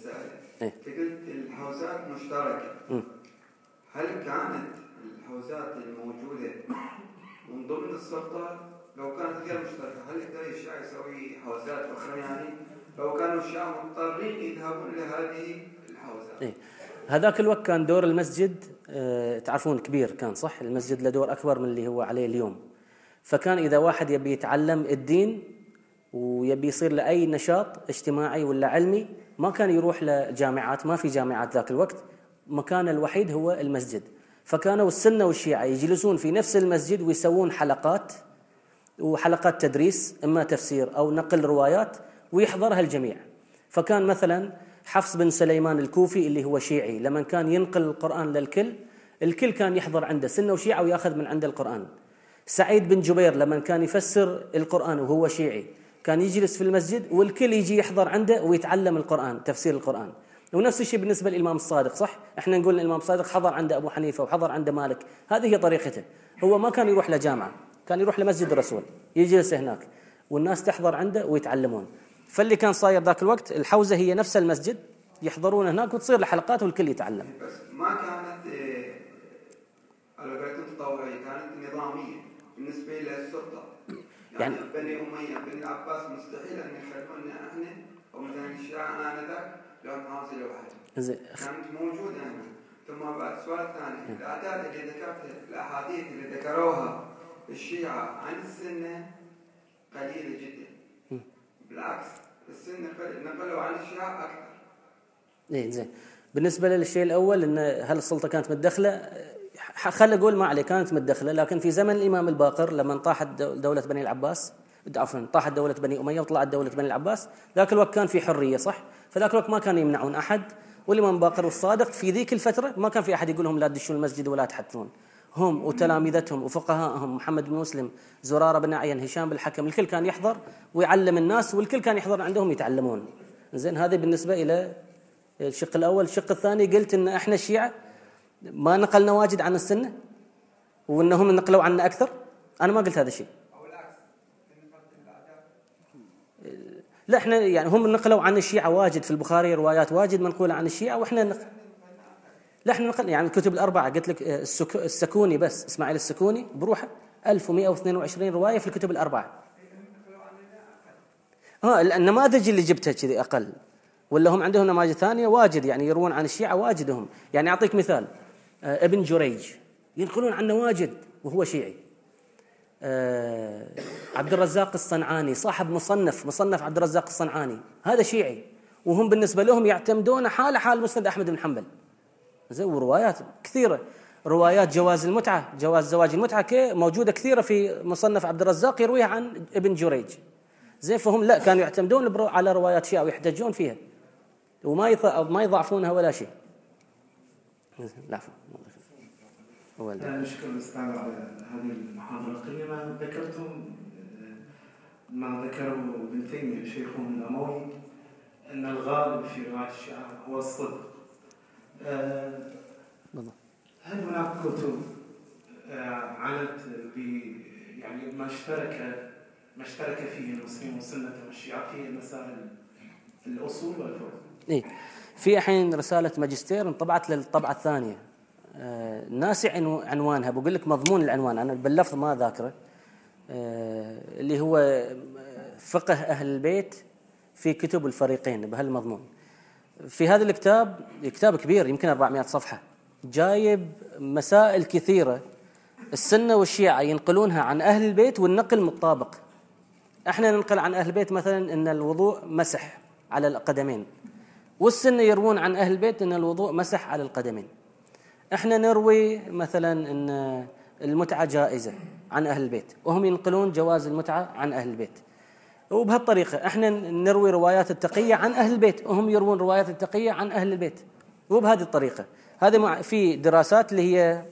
[0.61, 0.67] إيه.
[0.67, 3.03] أنت قلت الحوزات مشتركة مم.
[3.93, 4.67] هل كانت
[5.03, 6.51] الحوزات الموجودة
[7.49, 12.49] من ضمن السلطه لو كانت غير مشتركة هل يقدر الشيعة يسوي حوزات أخرى يعني
[12.97, 16.53] لو كانوا الشيعة مضطرين يذهبون لهذه الحوزات إيه.
[17.07, 21.65] هذاك الوقت كان دور المسجد آه، تعرفون كبير كان صح؟ المسجد له دور أكبر من
[21.65, 22.59] اللي هو عليه اليوم.
[23.23, 25.43] فكان إذا واحد يبي يتعلم الدين
[26.13, 31.53] ويبي يصير له أي نشاط اجتماعي ولا علمي ما كان يروح لجامعات ما في جامعات
[31.53, 32.03] ذاك الوقت.
[32.47, 34.01] مكانه الوحيد هو المسجد.
[34.43, 38.13] فكانوا السنة والشيعة يجلسون في نفس المسجد ويسوون حلقات
[38.99, 41.97] وحلقات تدريس إما تفسير أو نقل روايات.
[42.31, 43.15] ويحضرها الجميع.
[43.69, 44.51] فكان مثلا
[44.85, 48.73] حفص بن سليمان الكوفي اللي هو شيعي لما كان ينقل القرآن للكل
[49.23, 51.85] الكل كان يحضر عنده سنة وشيعة ويأخذ من عنده القرآن.
[52.45, 55.65] سعيد بن جبير لما كان يفسر القرآن وهو شيعي
[56.03, 60.09] كان يجلس في المسجد والكل يجي يحضر عنده ويتعلم القرآن تفسير القرآن.
[60.53, 64.51] ونفس الشيء بالنسبة للإمام الصادق صح؟ إحنا نقول الإمام الصادق حضر عند أبو حنيفة وحضر
[64.51, 64.99] عند مالك.
[65.27, 66.03] هذه هي طريقته.
[66.43, 67.51] هو ما كان يروح لجامعة
[67.87, 68.81] كان يروح لمسجد الرسول
[69.15, 69.87] يجلس هناك
[70.29, 71.87] والناس تحضر عنده ويتعلمون.
[72.27, 74.77] فاللي كان صاير ذاك الوقت الحوزة هي نفس المسجد
[75.21, 77.33] يحضرون هناك وتصير الحلقات والكل يتعلم.
[77.41, 78.55] بس ما كانت
[80.19, 82.15] على قولتهم تطوعيه كانت نظامية
[82.57, 83.63] بالنسبة للسلطة.
[84.39, 87.71] يعني, يعني- بني أمية بني العباس مستحيل أن يخلونا إحنا
[88.15, 89.55] أو مثلا الشيعة انذاك
[89.85, 90.77] لهم حوزة لوحدهم.
[90.97, 91.17] زين.
[91.39, 92.43] كانت موجودة هنا.
[92.87, 94.17] ثم بعد سؤال ثاني.
[94.19, 97.07] الأعداد اللي ذكرتها الأحاديث اللي ذكروها
[97.49, 99.11] الشيعة عن السنة
[99.95, 100.66] قليلة جدا.
[101.69, 102.05] بالعكس
[102.49, 104.43] السنة قل- نقلوا عن الشيعة أكثر.
[105.51, 105.89] إيه زين.
[106.35, 109.09] بالنسبة للشيء الأول إن هل السلطة كانت متدخلة؟
[109.57, 113.53] ح- خل أقول ما عليه كانت متدخلة لكن في زمن الإمام الباقر لما طاحت دو-
[113.55, 114.53] دولة بني العباس
[114.97, 118.83] عفوا طاحت دولة بني أمية وطلعت دولة بني العباس ذاك الوقت كان في حرية صح؟
[119.09, 120.41] فذاك الوقت ما كانوا يمنعون أحد
[120.87, 124.27] والإمام الباقر والصادق في ذيك الفترة ما كان في أحد يقول لهم لا تدشون المسجد
[124.27, 124.89] ولا تحدثون
[125.37, 127.91] هم وتلامذتهم وفقهاءهم محمد بن مسلم
[128.23, 130.37] زرارة بن عين هشام بالحكم الكل كان يحضر
[130.73, 133.05] ويعلم الناس والكل كان يحضر عندهم يتعلمون.
[133.53, 134.73] زين هذه بالنسبة إلى
[135.41, 136.03] الشق الأول.
[136.03, 137.71] الشق الثاني قلت إن إحنا الشيعه
[138.41, 139.91] ما نقلنا واجد عن السنة
[140.87, 142.09] وإنهم نقلوا عنا أكثر.
[142.61, 143.27] أنا ما قلت هذا الشيء.
[147.07, 150.97] لا إحنا يعني هم نقلوا عن الشيعة واجد في البخاري روايات واجد منقولة عن الشيعة
[150.97, 151.37] وإحنا نق...
[152.67, 154.75] لا إحنا نقل يعني الكتب الأربعة قلت لك آه، السك...
[154.75, 156.87] السكوني بس إسماعيل السكوني بروحه
[157.27, 159.43] 1122 رواية في الكتب الأربعة.
[161.63, 163.53] آه النماذج اللي جبتها كذي أقل.
[164.11, 168.07] ولا هم عندهم نماذج ثانية؟ واجد يعني يروون عن الشيعة واجد هم يعني أعطيك مثال
[168.63, 169.47] آه ابن جريج.
[169.97, 170.93] ينقلون عنه واجد
[171.23, 171.75] وهو شيعي.
[172.81, 173.67] آه
[174.15, 177.59] عبد الرزاق الصنعاني صاحب مصنف مصنف عبد الرزاق الصنعاني.
[177.83, 178.43] هذا شيعي.
[178.85, 181.63] وهم بالنسبة لهم يعتمدون حاله حال مسند أحمد بن حنبل.
[182.59, 183.79] وروايات كثيرة.
[184.27, 189.45] روايات جواز المتعة جواز زواج المتعة كي موجودة كثيرة في مصنف عبد الرزاق يرويها عن
[189.55, 190.05] ابن جريج.
[190.81, 193.75] زين فهم لا كانوا يعتمدون على روايات شيعة ويحتجون فيها.
[194.63, 196.27] وما ما يضعفونها ولا شيء.
[197.79, 198.33] زين، لا عفوا
[199.79, 201.13] هو الد- نشكر الأستاذ على
[201.53, 202.31] هذه المحاضرة.
[202.31, 207.61] القيمة ذكرتم آه، ما ذكره ابن تيمية شيخهم الأموي
[208.53, 210.87] أن الغالب في رواية الشيعة هو الصدق.
[211.85, 212.36] آه،.
[213.87, 214.81] هل هناك كتب
[215.71, 216.49] آه، عنت
[217.77, 218.95] يعني ما اشترك
[219.57, 222.47] ما اشترك فيه المسلمين والسنة والشيعة في مسائل
[223.27, 224.09] الأصول والفروع
[224.49, 224.63] إيه.
[225.17, 227.97] في الحين رسالة ماجستير انطبعت للطبعة الثانية.
[228.55, 232.53] آه ناسي عنو- عنوانها بقول لك مضمون العنوان أنا باللفظ ما ذاكره
[233.29, 234.83] آه اللي هو
[235.59, 236.75] فقه أهل البيت
[237.35, 239.05] في كتب الفريقين بهالمضمون.
[239.87, 242.61] في هذا الكتاب كتاب كبير يمكن 400 صفحة.
[243.03, 245.21] جايب مسائل كثيرة
[245.93, 249.15] السنة والشيعة ينقلونها عن أهل البيت والنقل متطابق
[250.07, 252.77] إحنا ننقل عن أهل البيت مثلا إن الوضوء مسح
[253.11, 253.85] على القدمين
[254.59, 257.47] والسنة يروون عن أهل البيت إن الوضوء مسح على القدمين.
[258.33, 260.45] إحنا نروي مثلا إن
[260.81, 261.73] المتعة جائزة
[262.11, 264.99] عن أهل البيت وهم ينقلون جواز المتعة عن أهل البيت.
[265.71, 270.79] وبهالطريقة إحنا نروي روايات التقية عن أهل البيت وهم يروون روايات التقية عن أهل البيت.
[271.29, 272.05] وبهذه الطريقة
[272.41, 274.23] مع في دراسات اللي هي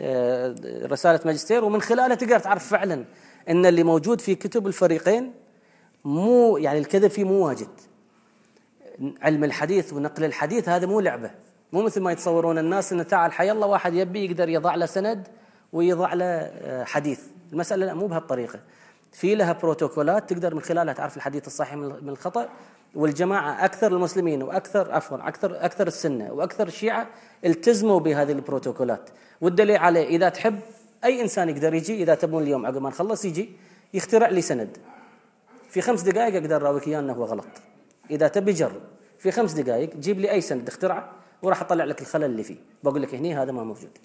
[0.00, 0.54] آه،
[0.84, 3.04] رسالة ماجستير ومن خلالها تقدر تعرف فعلا
[3.48, 5.32] إن اللي موجود في كتب الفريقين
[6.04, 7.68] مو يعني الكذب فيه مو واجد.
[9.22, 11.30] علم الحديث ونقل الحديث هذا مو لعبة.
[11.72, 15.28] مو مثل ما يتصورون الناس انه تعال حي الله واحد يبي يقدر يضع له سند
[15.72, 17.20] ويضع له آه، حديث.
[17.52, 18.60] المسألة لا مو بهالطريقة.
[19.12, 22.48] في لها بروتوكولات تقدر من خلالها تعرف الحديث الصحيح من الخطأ
[22.94, 27.08] والجماعة أكثر المسلمين وأكثر عفوا أكثر أكثر السنة وأكثر الشيعة
[27.44, 29.10] التزموا بهذه البروتوكولات.
[29.40, 30.60] والدليل عليه إذا تحب
[31.04, 33.50] أي إنسان يقدر يجي إذا تبون اليوم عقب ما نخلص يجي
[33.94, 34.76] يخترع لي سند.
[35.70, 37.46] في خمس دقائق أقدر أراويك إياه إنه هو غلط.
[38.10, 38.80] إذا تبي جرب.
[39.18, 41.12] في خمس دقائق جيب لي أي سند اخترعه
[41.42, 42.56] وراح أطلع لك الخلل اللي فيه.
[42.84, 43.98] بقول لك هني هذا ما موجود.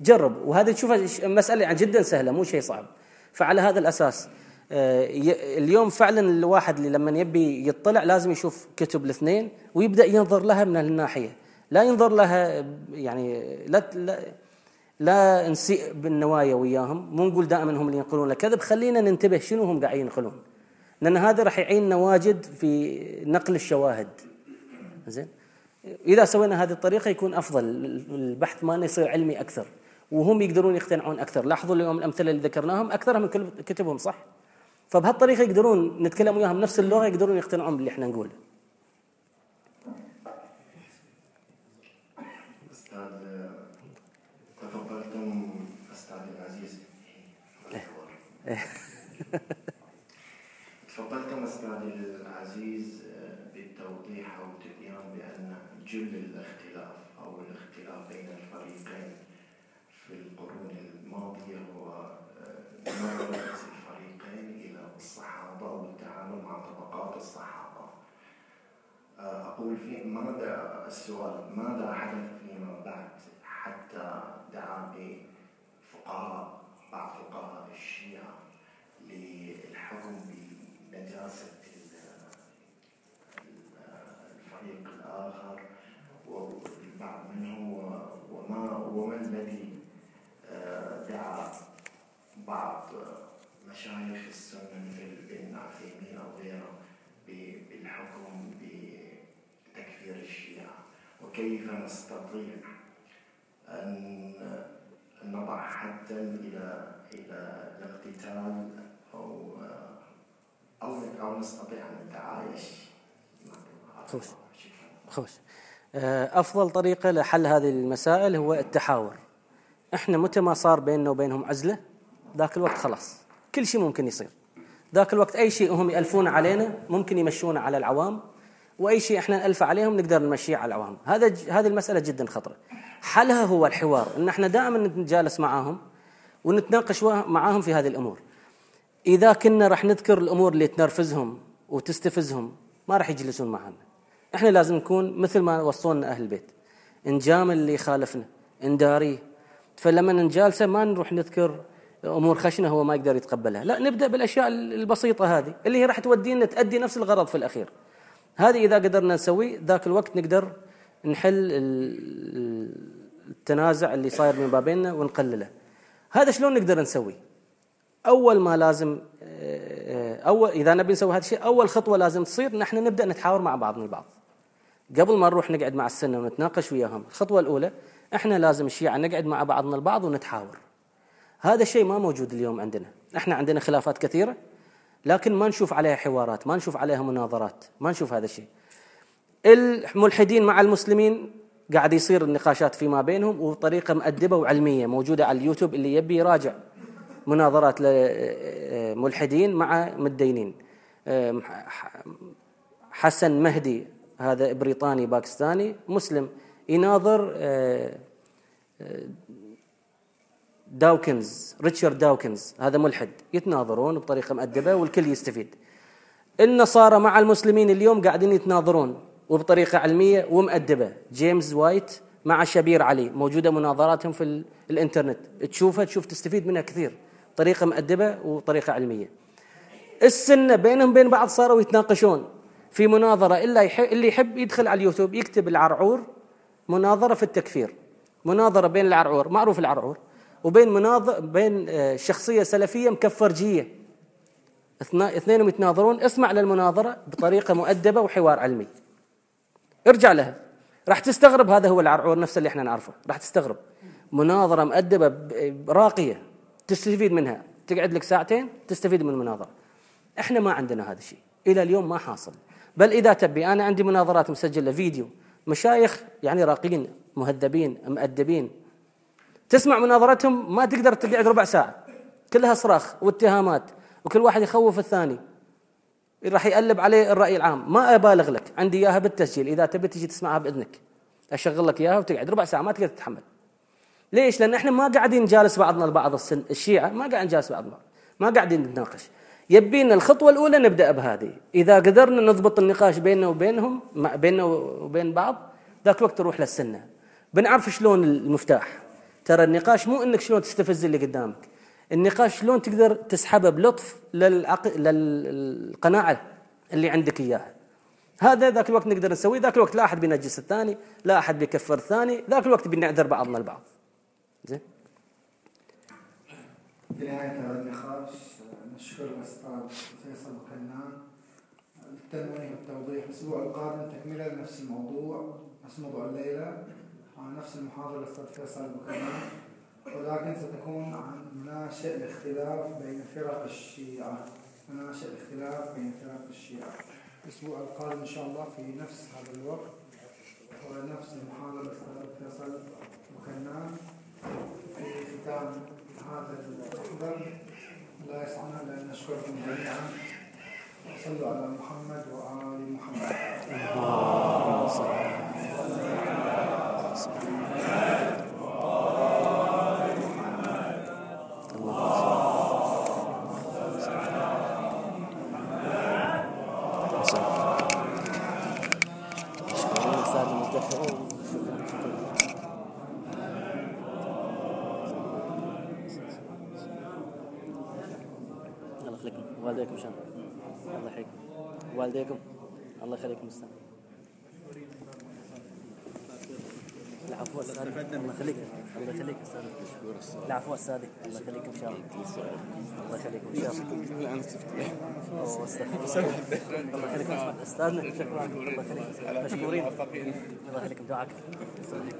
[0.00, 0.46] جرب.
[0.46, 2.86] وهذه تشوفها مسألة يعني جدا سهلة مو شيء صعب.
[3.32, 4.28] فعلى هذا الأساس
[4.72, 10.76] اليوم فعلا الواحد اللي لما يبي يطلع لازم يشوف كتب الاثنين ويبدأ ينظر لها من
[10.76, 11.36] الناحيه
[11.70, 14.18] لا ينظر لها يعني لا لا,
[15.00, 17.16] لا نسيء بالنوايا وياهم.
[17.16, 20.32] مو نقول دائما هم اللي ينقلون الكذب خلينا ننتبه شنو هم قاعدين ينقلون.
[21.00, 24.08] لأن هذا راح يعيننا واجد في نقل الشواهد.
[25.06, 25.28] زين؟
[26.06, 27.64] إذا سوينا هذه الطريقة يكون أفضل.
[28.10, 29.66] البحث مالنا يصير علمي أكثر.
[30.12, 31.44] وهم يقدرون يقتنعون أكثر.
[31.44, 32.92] لاحظوا اليوم الأمثلة اللي ذكرناهم.
[32.92, 33.28] اكثرها من
[33.66, 34.24] كتبهم صح؟
[34.90, 38.30] فبهالطريقة يقدرون نتكلم وياهم نفس اللغة يقدرون يقتنعون باللي إحنا نقوله.
[50.88, 51.68] تفضلتم أستاذ
[52.20, 53.02] العزيز
[53.54, 59.12] بالتوضيح أو التبيان بأن جل الاختلاف أو الاختلاف بين الفريقين
[60.06, 60.70] في القرون
[61.04, 62.10] الماضية هو
[62.86, 63.60] نظره
[65.00, 67.84] الصحابة والتعامل مع طبقات الصحابة.
[69.18, 73.08] آه، أقول في ماذا السؤال؟ ماذا حدث فيما بعد
[73.44, 74.22] حتى
[74.52, 76.60] دعا بفقهاء
[76.92, 78.34] بعض فقهاء الشيعة
[79.00, 80.20] للحكم
[80.92, 81.52] بنجاسة
[84.36, 85.60] الفريق الآخر
[86.28, 87.58] والبعض منه
[88.32, 89.78] وما وما الذي
[90.50, 91.52] آه، دعا
[92.46, 92.84] بعض
[93.70, 96.72] مشايخ السنة مثل ابن عثيمين أو غيره
[97.26, 100.74] بالحكم بتكفير الشيعة.
[101.24, 102.56] وكيف نستطيع
[103.68, 104.34] أن
[105.24, 108.70] نضع حدا إلى إلى الاقتتال
[109.14, 109.56] أو
[110.82, 112.62] أو أو نستطيع أن نتعايش؟
[114.06, 114.24] خوش.
[115.08, 115.30] خوش.
[115.94, 119.16] أفضل طريقة لحل هذه المسائل هو التحاور.
[119.94, 121.78] إحنا متى ما صار بيننا وبينهم عزلة
[122.36, 123.19] ذاك الوقت خلاص.
[123.54, 124.28] كل شيء ممكن يصير.
[124.94, 128.20] ذاك الوقت أي شيء هم يألفون علينا ممكن يمشونه على العوام
[128.78, 130.96] وأي شيء إحنا نالفه عليهم نقدر نمشيه على العوام.
[131.04, 131.50] هذا ج...
[131.50, 132.56] هذه المسألة جدا خطرة.
[133.02, 135.78] حلها هو الحوار إن إحنا دائما نتجالس معاهم
[136.44, 138.18] ونتناقش معاهم في هذه الأمور.
[139.06, 141.38] إذا كنا راح نذكر الأمور اللي تنرفزهم
[141.68, 142.56] وتستفزهم
[142.88, 143.76] ما راح يجلسون معنا
[144.34, 146.50] إحنا لازم نكون مثل ما وصونا أهل البيت.
[147.06, 148.24] نجامل اللي يخالفنا
[148.64, 149.18] نداريه
[149.76, 151.60] فلما نجالسه ما نروح نذكر
[152.04, 153.64] أمور خشنة هو ما يقدر يتقبلها.
[153.64, 157.68] لا نبدأ بالأشياء البسيطة هذه اللي هي راح تودينا تأدي نفس الغرض في الأخير.
[158.36, 160.52] هذه إذا قدرنا نسوي ذاك الوقت نقدر
[161.04, 161.48] نحل
[163.28, 165.48] التنازع اللي صاير من بابيننا ونقلله.
[166.10, 167.14] هذا شلون نقدر نسوي؟
[168.06, 168.98] أول ما لازم
[170.26, 173.84] أول إذا نبي نسوي هذا الشيء أول خطوة لازم تصير نحن نبدأ نتحاور مع بعضنا
[173.84, 174.04] البعض.
[174.98, 177.72] قبل ما نروح نقعد مع السنة ونتناقش وياهم الخطوة الأولى
[178.14, 180.56] إحنا لازم الشيعة نقعد مع بعضنا البعض ونتحاور.
[181.40, 182.86] هذا الشيء ما موجود اليوم عندنا.
[183.16, 184.36] إحنا عندنا خلافات كثيرة
[185.04, 188.46] لكن ما نشوف عليها حوارات ما نشوف عليها مناظرات ما نشوف هذا الشيء.
[189.46, 191.30] الملحدين مع المسلمين
[191.74, 196.54] قاعد يصير النقاشات فيما بينهم وبطريقه مؤدبة وعلمية موجودة على اليوتيوب اللي يبي يراجع
[197.26, 200.54] مناظرات لملحدين مع متدينين.
[202.90, 203.86] حسن مهدي
[204.18, 206.28] هذا بريطاني باكستاني مسلم
[206.68, 207.32] يناظر
[210.70, 215.54] داوكنز ريتشارد داوكنز هذا ملحد يتناظرون بطريقة مؤدبة والكل يستفيد.
[216.40, 220.92] النصارى مع المسلمين اليوم قاعدين يتناظرون وبطريقة علمية ومؤدبة.
[221.12, 225.18] جيمس وايت مع شبير علي موجودة مناظراتهم في الإنترنت.
[225.50, 226.92] تشوفها تشوف تستفيد منها كثير.
[227.36, 229.10] طريقة مؤدبة وطريقة علمية.
[230.02, 232.28] السنة بينهم بين بعض صاروا يتناقشون
[232.70, 233.34] في مناظرة.
[233.34, 236.00] إلا اللي يحب يدخل على اليوتيوب يكتب العرعور
[236.68, 237.74] مناظرة في التكفير.
[238.24, 239.98] مناظرة بين العرعور معروف العرعور.
[240.44, 243.68] وبين مناظر بين آه، شخصية سلفية مكفرجية.
[244.82, 246.00] اثنين يتناظرون.
[246.00, 248.66] اسمع للمناظرة بطريقة مؤدبة وحوار علمي.
[249.86, 250.36] ارجع لها.
[250.88, 251.50] راح تستغرب.
[251.50, 252.92] هذا هو العرعور نفسه اللي إحنا نعرفه.
[253.08, 253.56] راح تستغرب.
[254.12, 255.12] مناظرة مؤدبة
[255.68, 256.22] راقية.
[256.66, 257.42] تستفيد منها.
[257.66, 259.48] تقعد لك ساعتين تستفيد من المناظرة.
[260.18, 261.18] إحنا ما عندنا هذا الشيء.
[261.46, 262.32] إلى اليوم ما حاصل.
[262.76, 265.08] بل إذا تبي أنا عندي مناظرات مسجلة فيديو.
[265.46, 268.50] مشايخ يعني راقين مهذبين مؤدبين.
[269.50, 271.74] تسمع مناظرتهم ما تقدر تقعد ربع ساعة.
[272.32, 273.62] كلها صراخ واتهامات
[274.04, 275.18] وكل واحد يخوف الثاني.
[276.26, 277.72] راح يقلب عليه الرأي العام.
[277.72, 279.48] ما أبالغ لك عندي إياها بالتسجيل.
[279.48, 280.80] إذا تبي تجي تسمعها بإذنك.
[281.32, 283.22] أشغل لك إياها وتقعد ربع ساعة ما تقدر تتحمل.
[284.12, 287.78] ليش؟ لأن إحنا ما قاعدين نجالس بعضنا البعض السن الشيعة ما قاعد نجالس بعضنا.
[288.20, 289.08] ما قاعدين نتناقش.
[289.50, 291.32] يبينا الخطوة الأولى نبدأ بهذه.
[291.54, 295.36] إذا قدرنا نضبط النقاش بيننا وبينهم بيننا وبين بعض
[295.84, 296.86] ذاك الوقت نروح للسنة.
[297.34, 298.78] بنعرف شلون المفتاح.
[299.24, 301.48] ترى النقاش مو إنك شلون تستفز اللي قدامك.
[301.92, 304.76] النقاش شلون تقدر تسحبه بلطف للعق...
[304.76, 306.22] للقناعة
[306.72, 307.54] اللي عندك إياها.
[308.20, 309.40] هذا ذاك الوقت نقدر نسويه.
[309.40, 312.24] ذاك الوقت لا أحد بينجس الثاني لا أحد بيكفر الثاني.
[312.30, 313.62] ذاك الوقت بنعذر بعضنا البعض.
[314.44, 314.60] زين؟
[316.98, 318.14] في نهاية هذا النقاش
[318.76, 319.68] نشكر الأستاذ
[320.02, 320.92] فيصل وكنان
[321.92, 326.62] التنويه والتوضيح الأسبوع القادم تكملة لنفس الموضوع نفس موضوع الليلة.
[327.20, 329.22] عن نفس المحاضرة فيصل وكنان
[329.86, 334.24] ولكن ستكون عن مناشئ الاختلاف بين فرق الشيعة.
[334.68, 336.74] مناشئ الاختلاف بين فرق الشيعة.
[337.24, 339.70] الأسبوع القادم إن شاء الله في نفس هذا الوقت.
[340.70, 341.74] ونفس المحاضرة
[342.18, 342.60] فيصل
[343.16, 343.76] وكنان
[344.76, 344.84] في
[345.22, 345.52] ختام
[346.10, 347.32] هذا المحضر
[348.08, 349.80] لا يسعنا الا ان نشكركم جميعا.
[350.94, 353.16] وصلوا على محمد وآل محمد.
[378.80, 379.76] الله يخليكم والديكم
[380.76, 381.10] الله يحييكم.
[381.76, 382.18] والديكم؟
[382.82, 383.69] الله يخليكم أستاذ
[387.10, 388.36] العفو أستاذ الله يخليك
[388.76, 389.40] الله يخليك أستاذ
[390.26, 391.84] العفو أستاذ الله يخليك ان شاء الله
[392.86, 393.64] الله يخليك ان شاء الله
[395.90, 399.64] الله الله يخليكم استاذنا شكرا الله يخليك مشكورين
[400.48, 401.08] الله يخليكم دعاك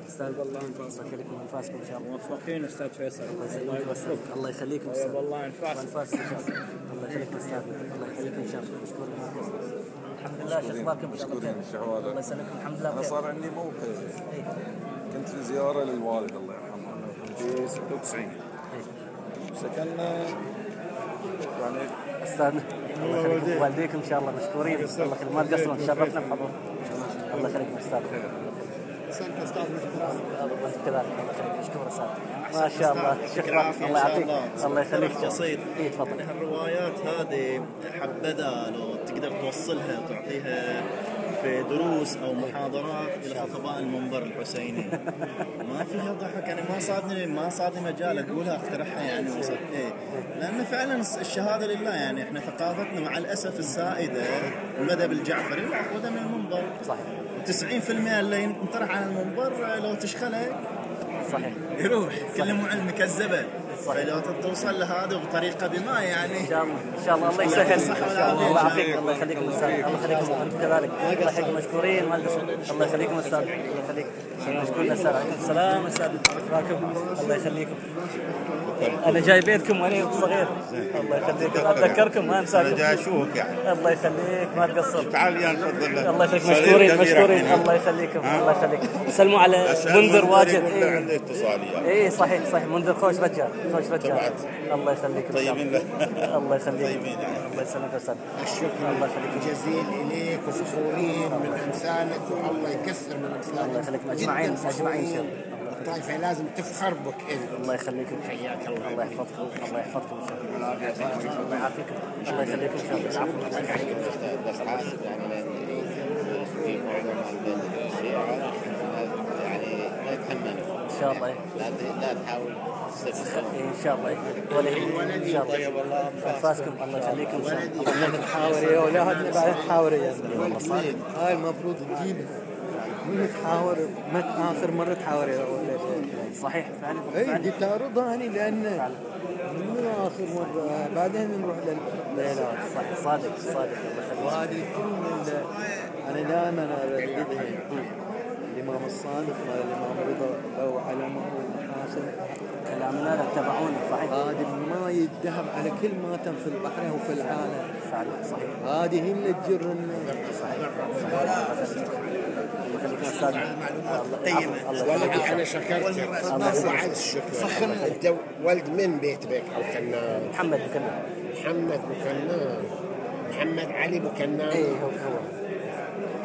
[0.09, 0.61] أستاذ الله
[1.07, 5.77] يخليكم انفاسكم ان شاء الله موفقين أستاذ فيصل الله يخليكم الله يخليكم أستاذ والله انفاس
[5.77, 7.63] وانفاس ان شاء الله الله يخليك أستاذ
[7.95, 9.09] الله يخليك ان شاء الله مشكور
[10.21, 13.51] الحمد لله شو اخباركم ان شاء الله بخير الله يسلمكم الحمد لله أنا صار عندي
[13.51, 14.03] موقف
[14.33, 14.70] إيه.
[15.21, 16.93] كنت في زيارة للوالد الله يرحمه.
[17.37, 18.29] في 96
[19.55, 20.13] سكننا
[21.61, 21.79] يعني
[22.23, 22.63] استاذنا
[23.03, 24.75] الله يخليكم والديكم إن شاء الله مشكورين.
[24.75, 25.17] الله.
[25.17, 25.33] يخليك.
[25.35, 26.53] ما تقصرون تشرفنا بحضوركم.
[27.35, 28.01] الله يخليكم أستاذ
[30.87, 32.07] كذلك الله يخليك مشكور أستاذ.
[32.61, 33.17] ما شاء الله.
[33.37, 33.75] شكرا.
[33.87, 34.29] الله يعطيك.
[34.65, 34.81] الله.
[34.81, 35.25] يخليك.
[35.27, 35.59] بسيط.
[35.79, 36.21] اي تفضل.
[36.21, 37.65] الروايات هذه
[38.01, 40.83] حبذا لو تقدر توصلها وتعطيها
[41.43, 44.85] في دروس أو محاضرات إلى خطباء المنبر الحسيني.
[45.73, 49.93] ما فيها ضحك يعني ما صادني ما صادني مجال أقولها أقترحها يعني وصل إيه.
[50.41, 54.23] لأن فعلا الشهادة لله يعني إحنا ثقافتنا مع الأسف السائدة
[54.79, 56.63] المذهب الجعفري ناخذها من المنبر.
[56.85, 57.07] صحيح.
[57.47, 60.47] 90% اللي ينطرح على المنبر لو تشخله
[61.33, 61.53] صحيح.
[61.79, 63.45] يروح كل معلم مكذبة.
[63.87, 66.41] فلو توصل لهذا بطريقة بما يعني.
[66.41, 66.75] إن شاء الله.
[66.99, 67.31] إن شاء الله.
[67.31, 67.97] الله يسهل
[68.33, 68.57] الله.
[68.57, 70.91] يعافيك الله يخليكم أستاذ الله يخليكم أنتم كذلك.
[71.01, 72.09] الله يخليكم مشكورين.
[72.09, 72.17] ما.
[72.71, 73.39] الله يخليكم أستاذ.
[73.39, 74.07] الله يخليك.
[74.63, 74.93] مشكورين.
[74.93, 75.15] أستاذ.
[75.15, 75.87] عليكم السلام.
[75.87, 76.11] أستاذ.
[76.47, 77.75] شكراكم الله يخليكم.
[79.07, 80.47] أنا جاي بيتكم وأنا صغير.
[81.01, 82.75] الله يخليكم أتذكركم؟ ما أنساكم.
[82.77, 83.73] جاي أشوفك يعني.
[83.73, 84.49] الله يخليك.
[84.57, 85.03] ما تقصر.
[85.03, 86.47] تعال يا نفضل الله يخليك.
[86.47, 87.41] مشكورين مشكورين.
[87.41, 87.61] الحين.
[87.61, 88.19] الله يخليكم.
[88.41, 88.81] الله يخليك.
[89.11, 90.65] سلموا على منذر واجد.
[90.65, 90.97] له إيه.
[90.97, 91.91] عنده اتصال يعني.
[91.91, 92.65] اي صحيح صحيح.
[92.65, 94.19] منذر خوش رجال خوش رجال.
[94.73, 95.27] الله يخليك.
[95.27, 95.67] إن شاء طيبين.
[95.67, 95.83] الله.
[96.19, 96.37] له.
[96.39, 96.87] الله يخليك.
[96.87, 97.37] طيبين يعني.
[97.53, 98.15] الله يسلمك أستاذ.
[98.43, 99.33] الشكر الله يخليك.
[99.47, 105.21] جزيل إليك وفخورين من امثالك والله يكثر من امثالك الله يخليكم اجمعين اجمعين ان شاء.
[105.21, 105.50] الله
[105.91, 107.61] الطائفه لازم تفخر بك إنت.
[107.61, 110.17] الله يخليكم حياك الله الله يحفظكم الله يحفظكم.
[110.21, 111.95] ان شاء الله يعافيكم
[112.29, 114.01] الله يخليكم ان شاء الله العفو الله يخليكم.
[114.49, 115.25] بس حاسب يعني
[119.45, 119.71] يعني
[120.05, 121.29] ما يتحملوا إن شاء الله.
[121.59, 122.53] لا لا تحاول
[123.55, 124.17] إن شاء الله.
[124.57, 126.11] ولدي إن شاء الله.
[126.27, 127.37] أنفاسكم الله يخليكم.
[127.37, 132.50] ان شاء الله تحاور يا أولاد بعد تحاور يا زلمه هاي المفروض تجيبها.
[133.43, 133.77] تحاور
[134.15, 135.81] مت آخر مرة تحاور يا ولد
[136.43, 138.55] صحيح فعلا اي دي تعرضها هني لأن
[139.55, 141.57] من آخر مرة بعدين نروح
[142.17, 142.37] للعلاج
[142.75, 143.77] صح صادق صادق.
[144.25, 147.45] وهذه كل من ال- أنا دائما ارددها
[148.57, 150.31] الإمام الصادق مال الإمام رضا
[150.65, 151.21] لو علمه
[151.61, 152.03] المحاسن.
[152.69, 154.13] كلامنا لا تتبعون صحيح.
[154.13, 157.71] هذه الماي الذهب على كل ما تم في البحر وفي العالم.
[157.93, 158.51] فعلا صحيح.
[158.75, 160.17] هذه هي اللي تجر الناس
[164.89, 167.71] ولدي أنا شكرتك وبعد الشكر سخن.
[167.71, 171.03] انت ولد من بيت بك أو كنان محمد بكنان
[171.35, 172.63] محمد بكنان
[173.31, 174.65] محمد علي بكنان اي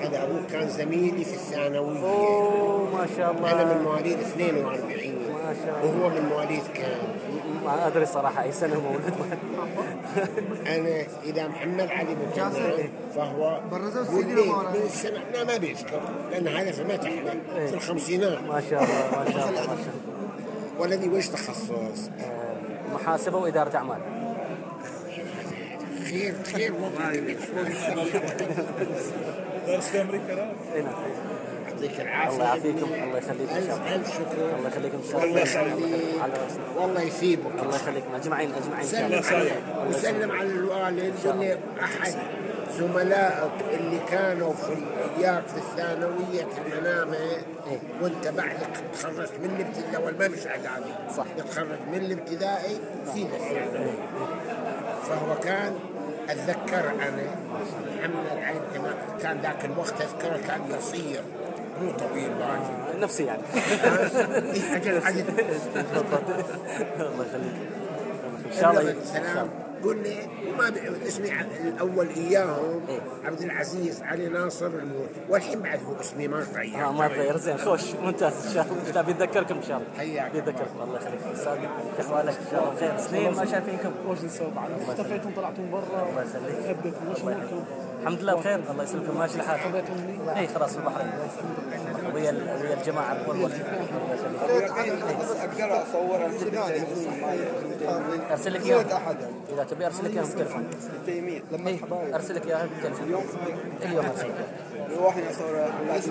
[0.01, 4.75] هذا أبوك كان زميلي في الثانويه اوه ما شاء الله أنا من مواليد 42 ما
[4.75, 5.14] شاء الله
[5.83, 6.97] وهو من مواليد كام؟
[7.65, 9.01] ما أدري صراحة أي سنة مولود
[10.75, 12.51] أنا إذا محمد علي بكنان
[13.15, 13.59] فهو.
[13.71, 16.01] من السنة لا ما بيذكر
[16.31, 17.35] لأن هذا في متحنا
[17.67, 18.37] في الخمسينات.
[18.41, 19.77] ما شاء الله ما شاء الله ما شاء الله.
[20.79, 22.09] ولدي وش تخصص؟
[22.93, 23.99] محاسبة وإدارة أعمال.
[26.09, 26.73] خير خير
[29.67, 30.93] درس في أمريكا نعم.
[31.81, 32.33] يعطيك العافية.
[32.33, 34.55] الله يعافيكم الله يخليكم ان شاء الله ألف شكر.
[34.57, 35.83] الله يخليكم ان شاء الله يخليك.
[36.75, 39.39] والله يثيبك الله يخليكم اجمعين اجمعين ان شاء سلم.
[39.39, 41.13] الله على وسلم على الوالد.
[41.39, 42.13] لي أحد
[42.79, 44.75] زملائك اللي كانوا في
[45.19, 47.17] اياك في الثانوية المنامة
[48.01, 50.93] وأنت بعدك تخرجت من الابتدائي ما مش إعدادي.
[51.17, 51.25] صح.
[51.37, 52.79] تخرج من الابتدائي
[53.13, 53.93] فيها الثانوي
[55.09, 55.75] فهو كان
[56.29, 57.35] أتذكر أنا
[57.97, 58.93] محمد كمان.
[59.21, 61.21] كان ذاك الوقت أذكره كان قصير.
[61.81, 62.31] مو طويل
[62.99, 63.41] نفسي يعني.
[64.71, 65.23] عجل عجل
[66.99, 67.55] الله يخليك
[68.45, 69.49] إن شاء الله الله سلام.
[69.83, 70.15] قل لي
[70.57, 71.31] ما ب- اسمي
[71.67, 72.81] الأول إياهم
[73.25, 77.57] عبد العزيز علي ناصر الموت والحين بعد هو اسمي ما تغير آه ما تغير زين
[77.57, 79.01] خوش ممتاز إن شاء الله.
[79.01, 80.31] بيتذكركم إن شاء الله؟ حياك.
[80.31, 80.81] بيتذكركم.
[80.83, 81.19] الله يخليك.
[81.33, 81.57] أستاذ
[81.99, 82.75] إخوانك إن شاء الله.
[82.79, 83.91] خير سنين ما شايفينكم.
[84.07, 86.07] وش نسوي بعد اختفيتم طلعتم برا.
[86.09, 87.63] الله يخليك.
[88.05, 89.17] الحمد لله بخير الله يسلمكم.
[89.17, 89.59] ماشي الحال؟
[90.35, 91.09] اي خلاص في البحرين.
[92.13, 93.47] ويا ويا الجماعة أقدر
[95.83, 96.25] اصور
[98.31, 99.15] أرسل لك اياها
[99.53, 100.67] إذا تبي أرسل لك اياها بالتليفون.
[101.07, 103.23] إيه، أرسل لك اياها بالتليفون.
[103.81, 104.27] اليوم أرسل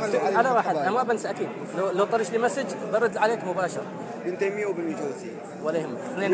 [0.00, 0.14] لك.
[0.36, 1.48] أنا واحد أنا ما بنسى أكيد.
[1.78, 3.40] لو لو طرش لي مسج برد عليك
[4.24, 5.30] بن تيمية وبن جوزي.
[5.62, 6.32] ولا يهمك اثنين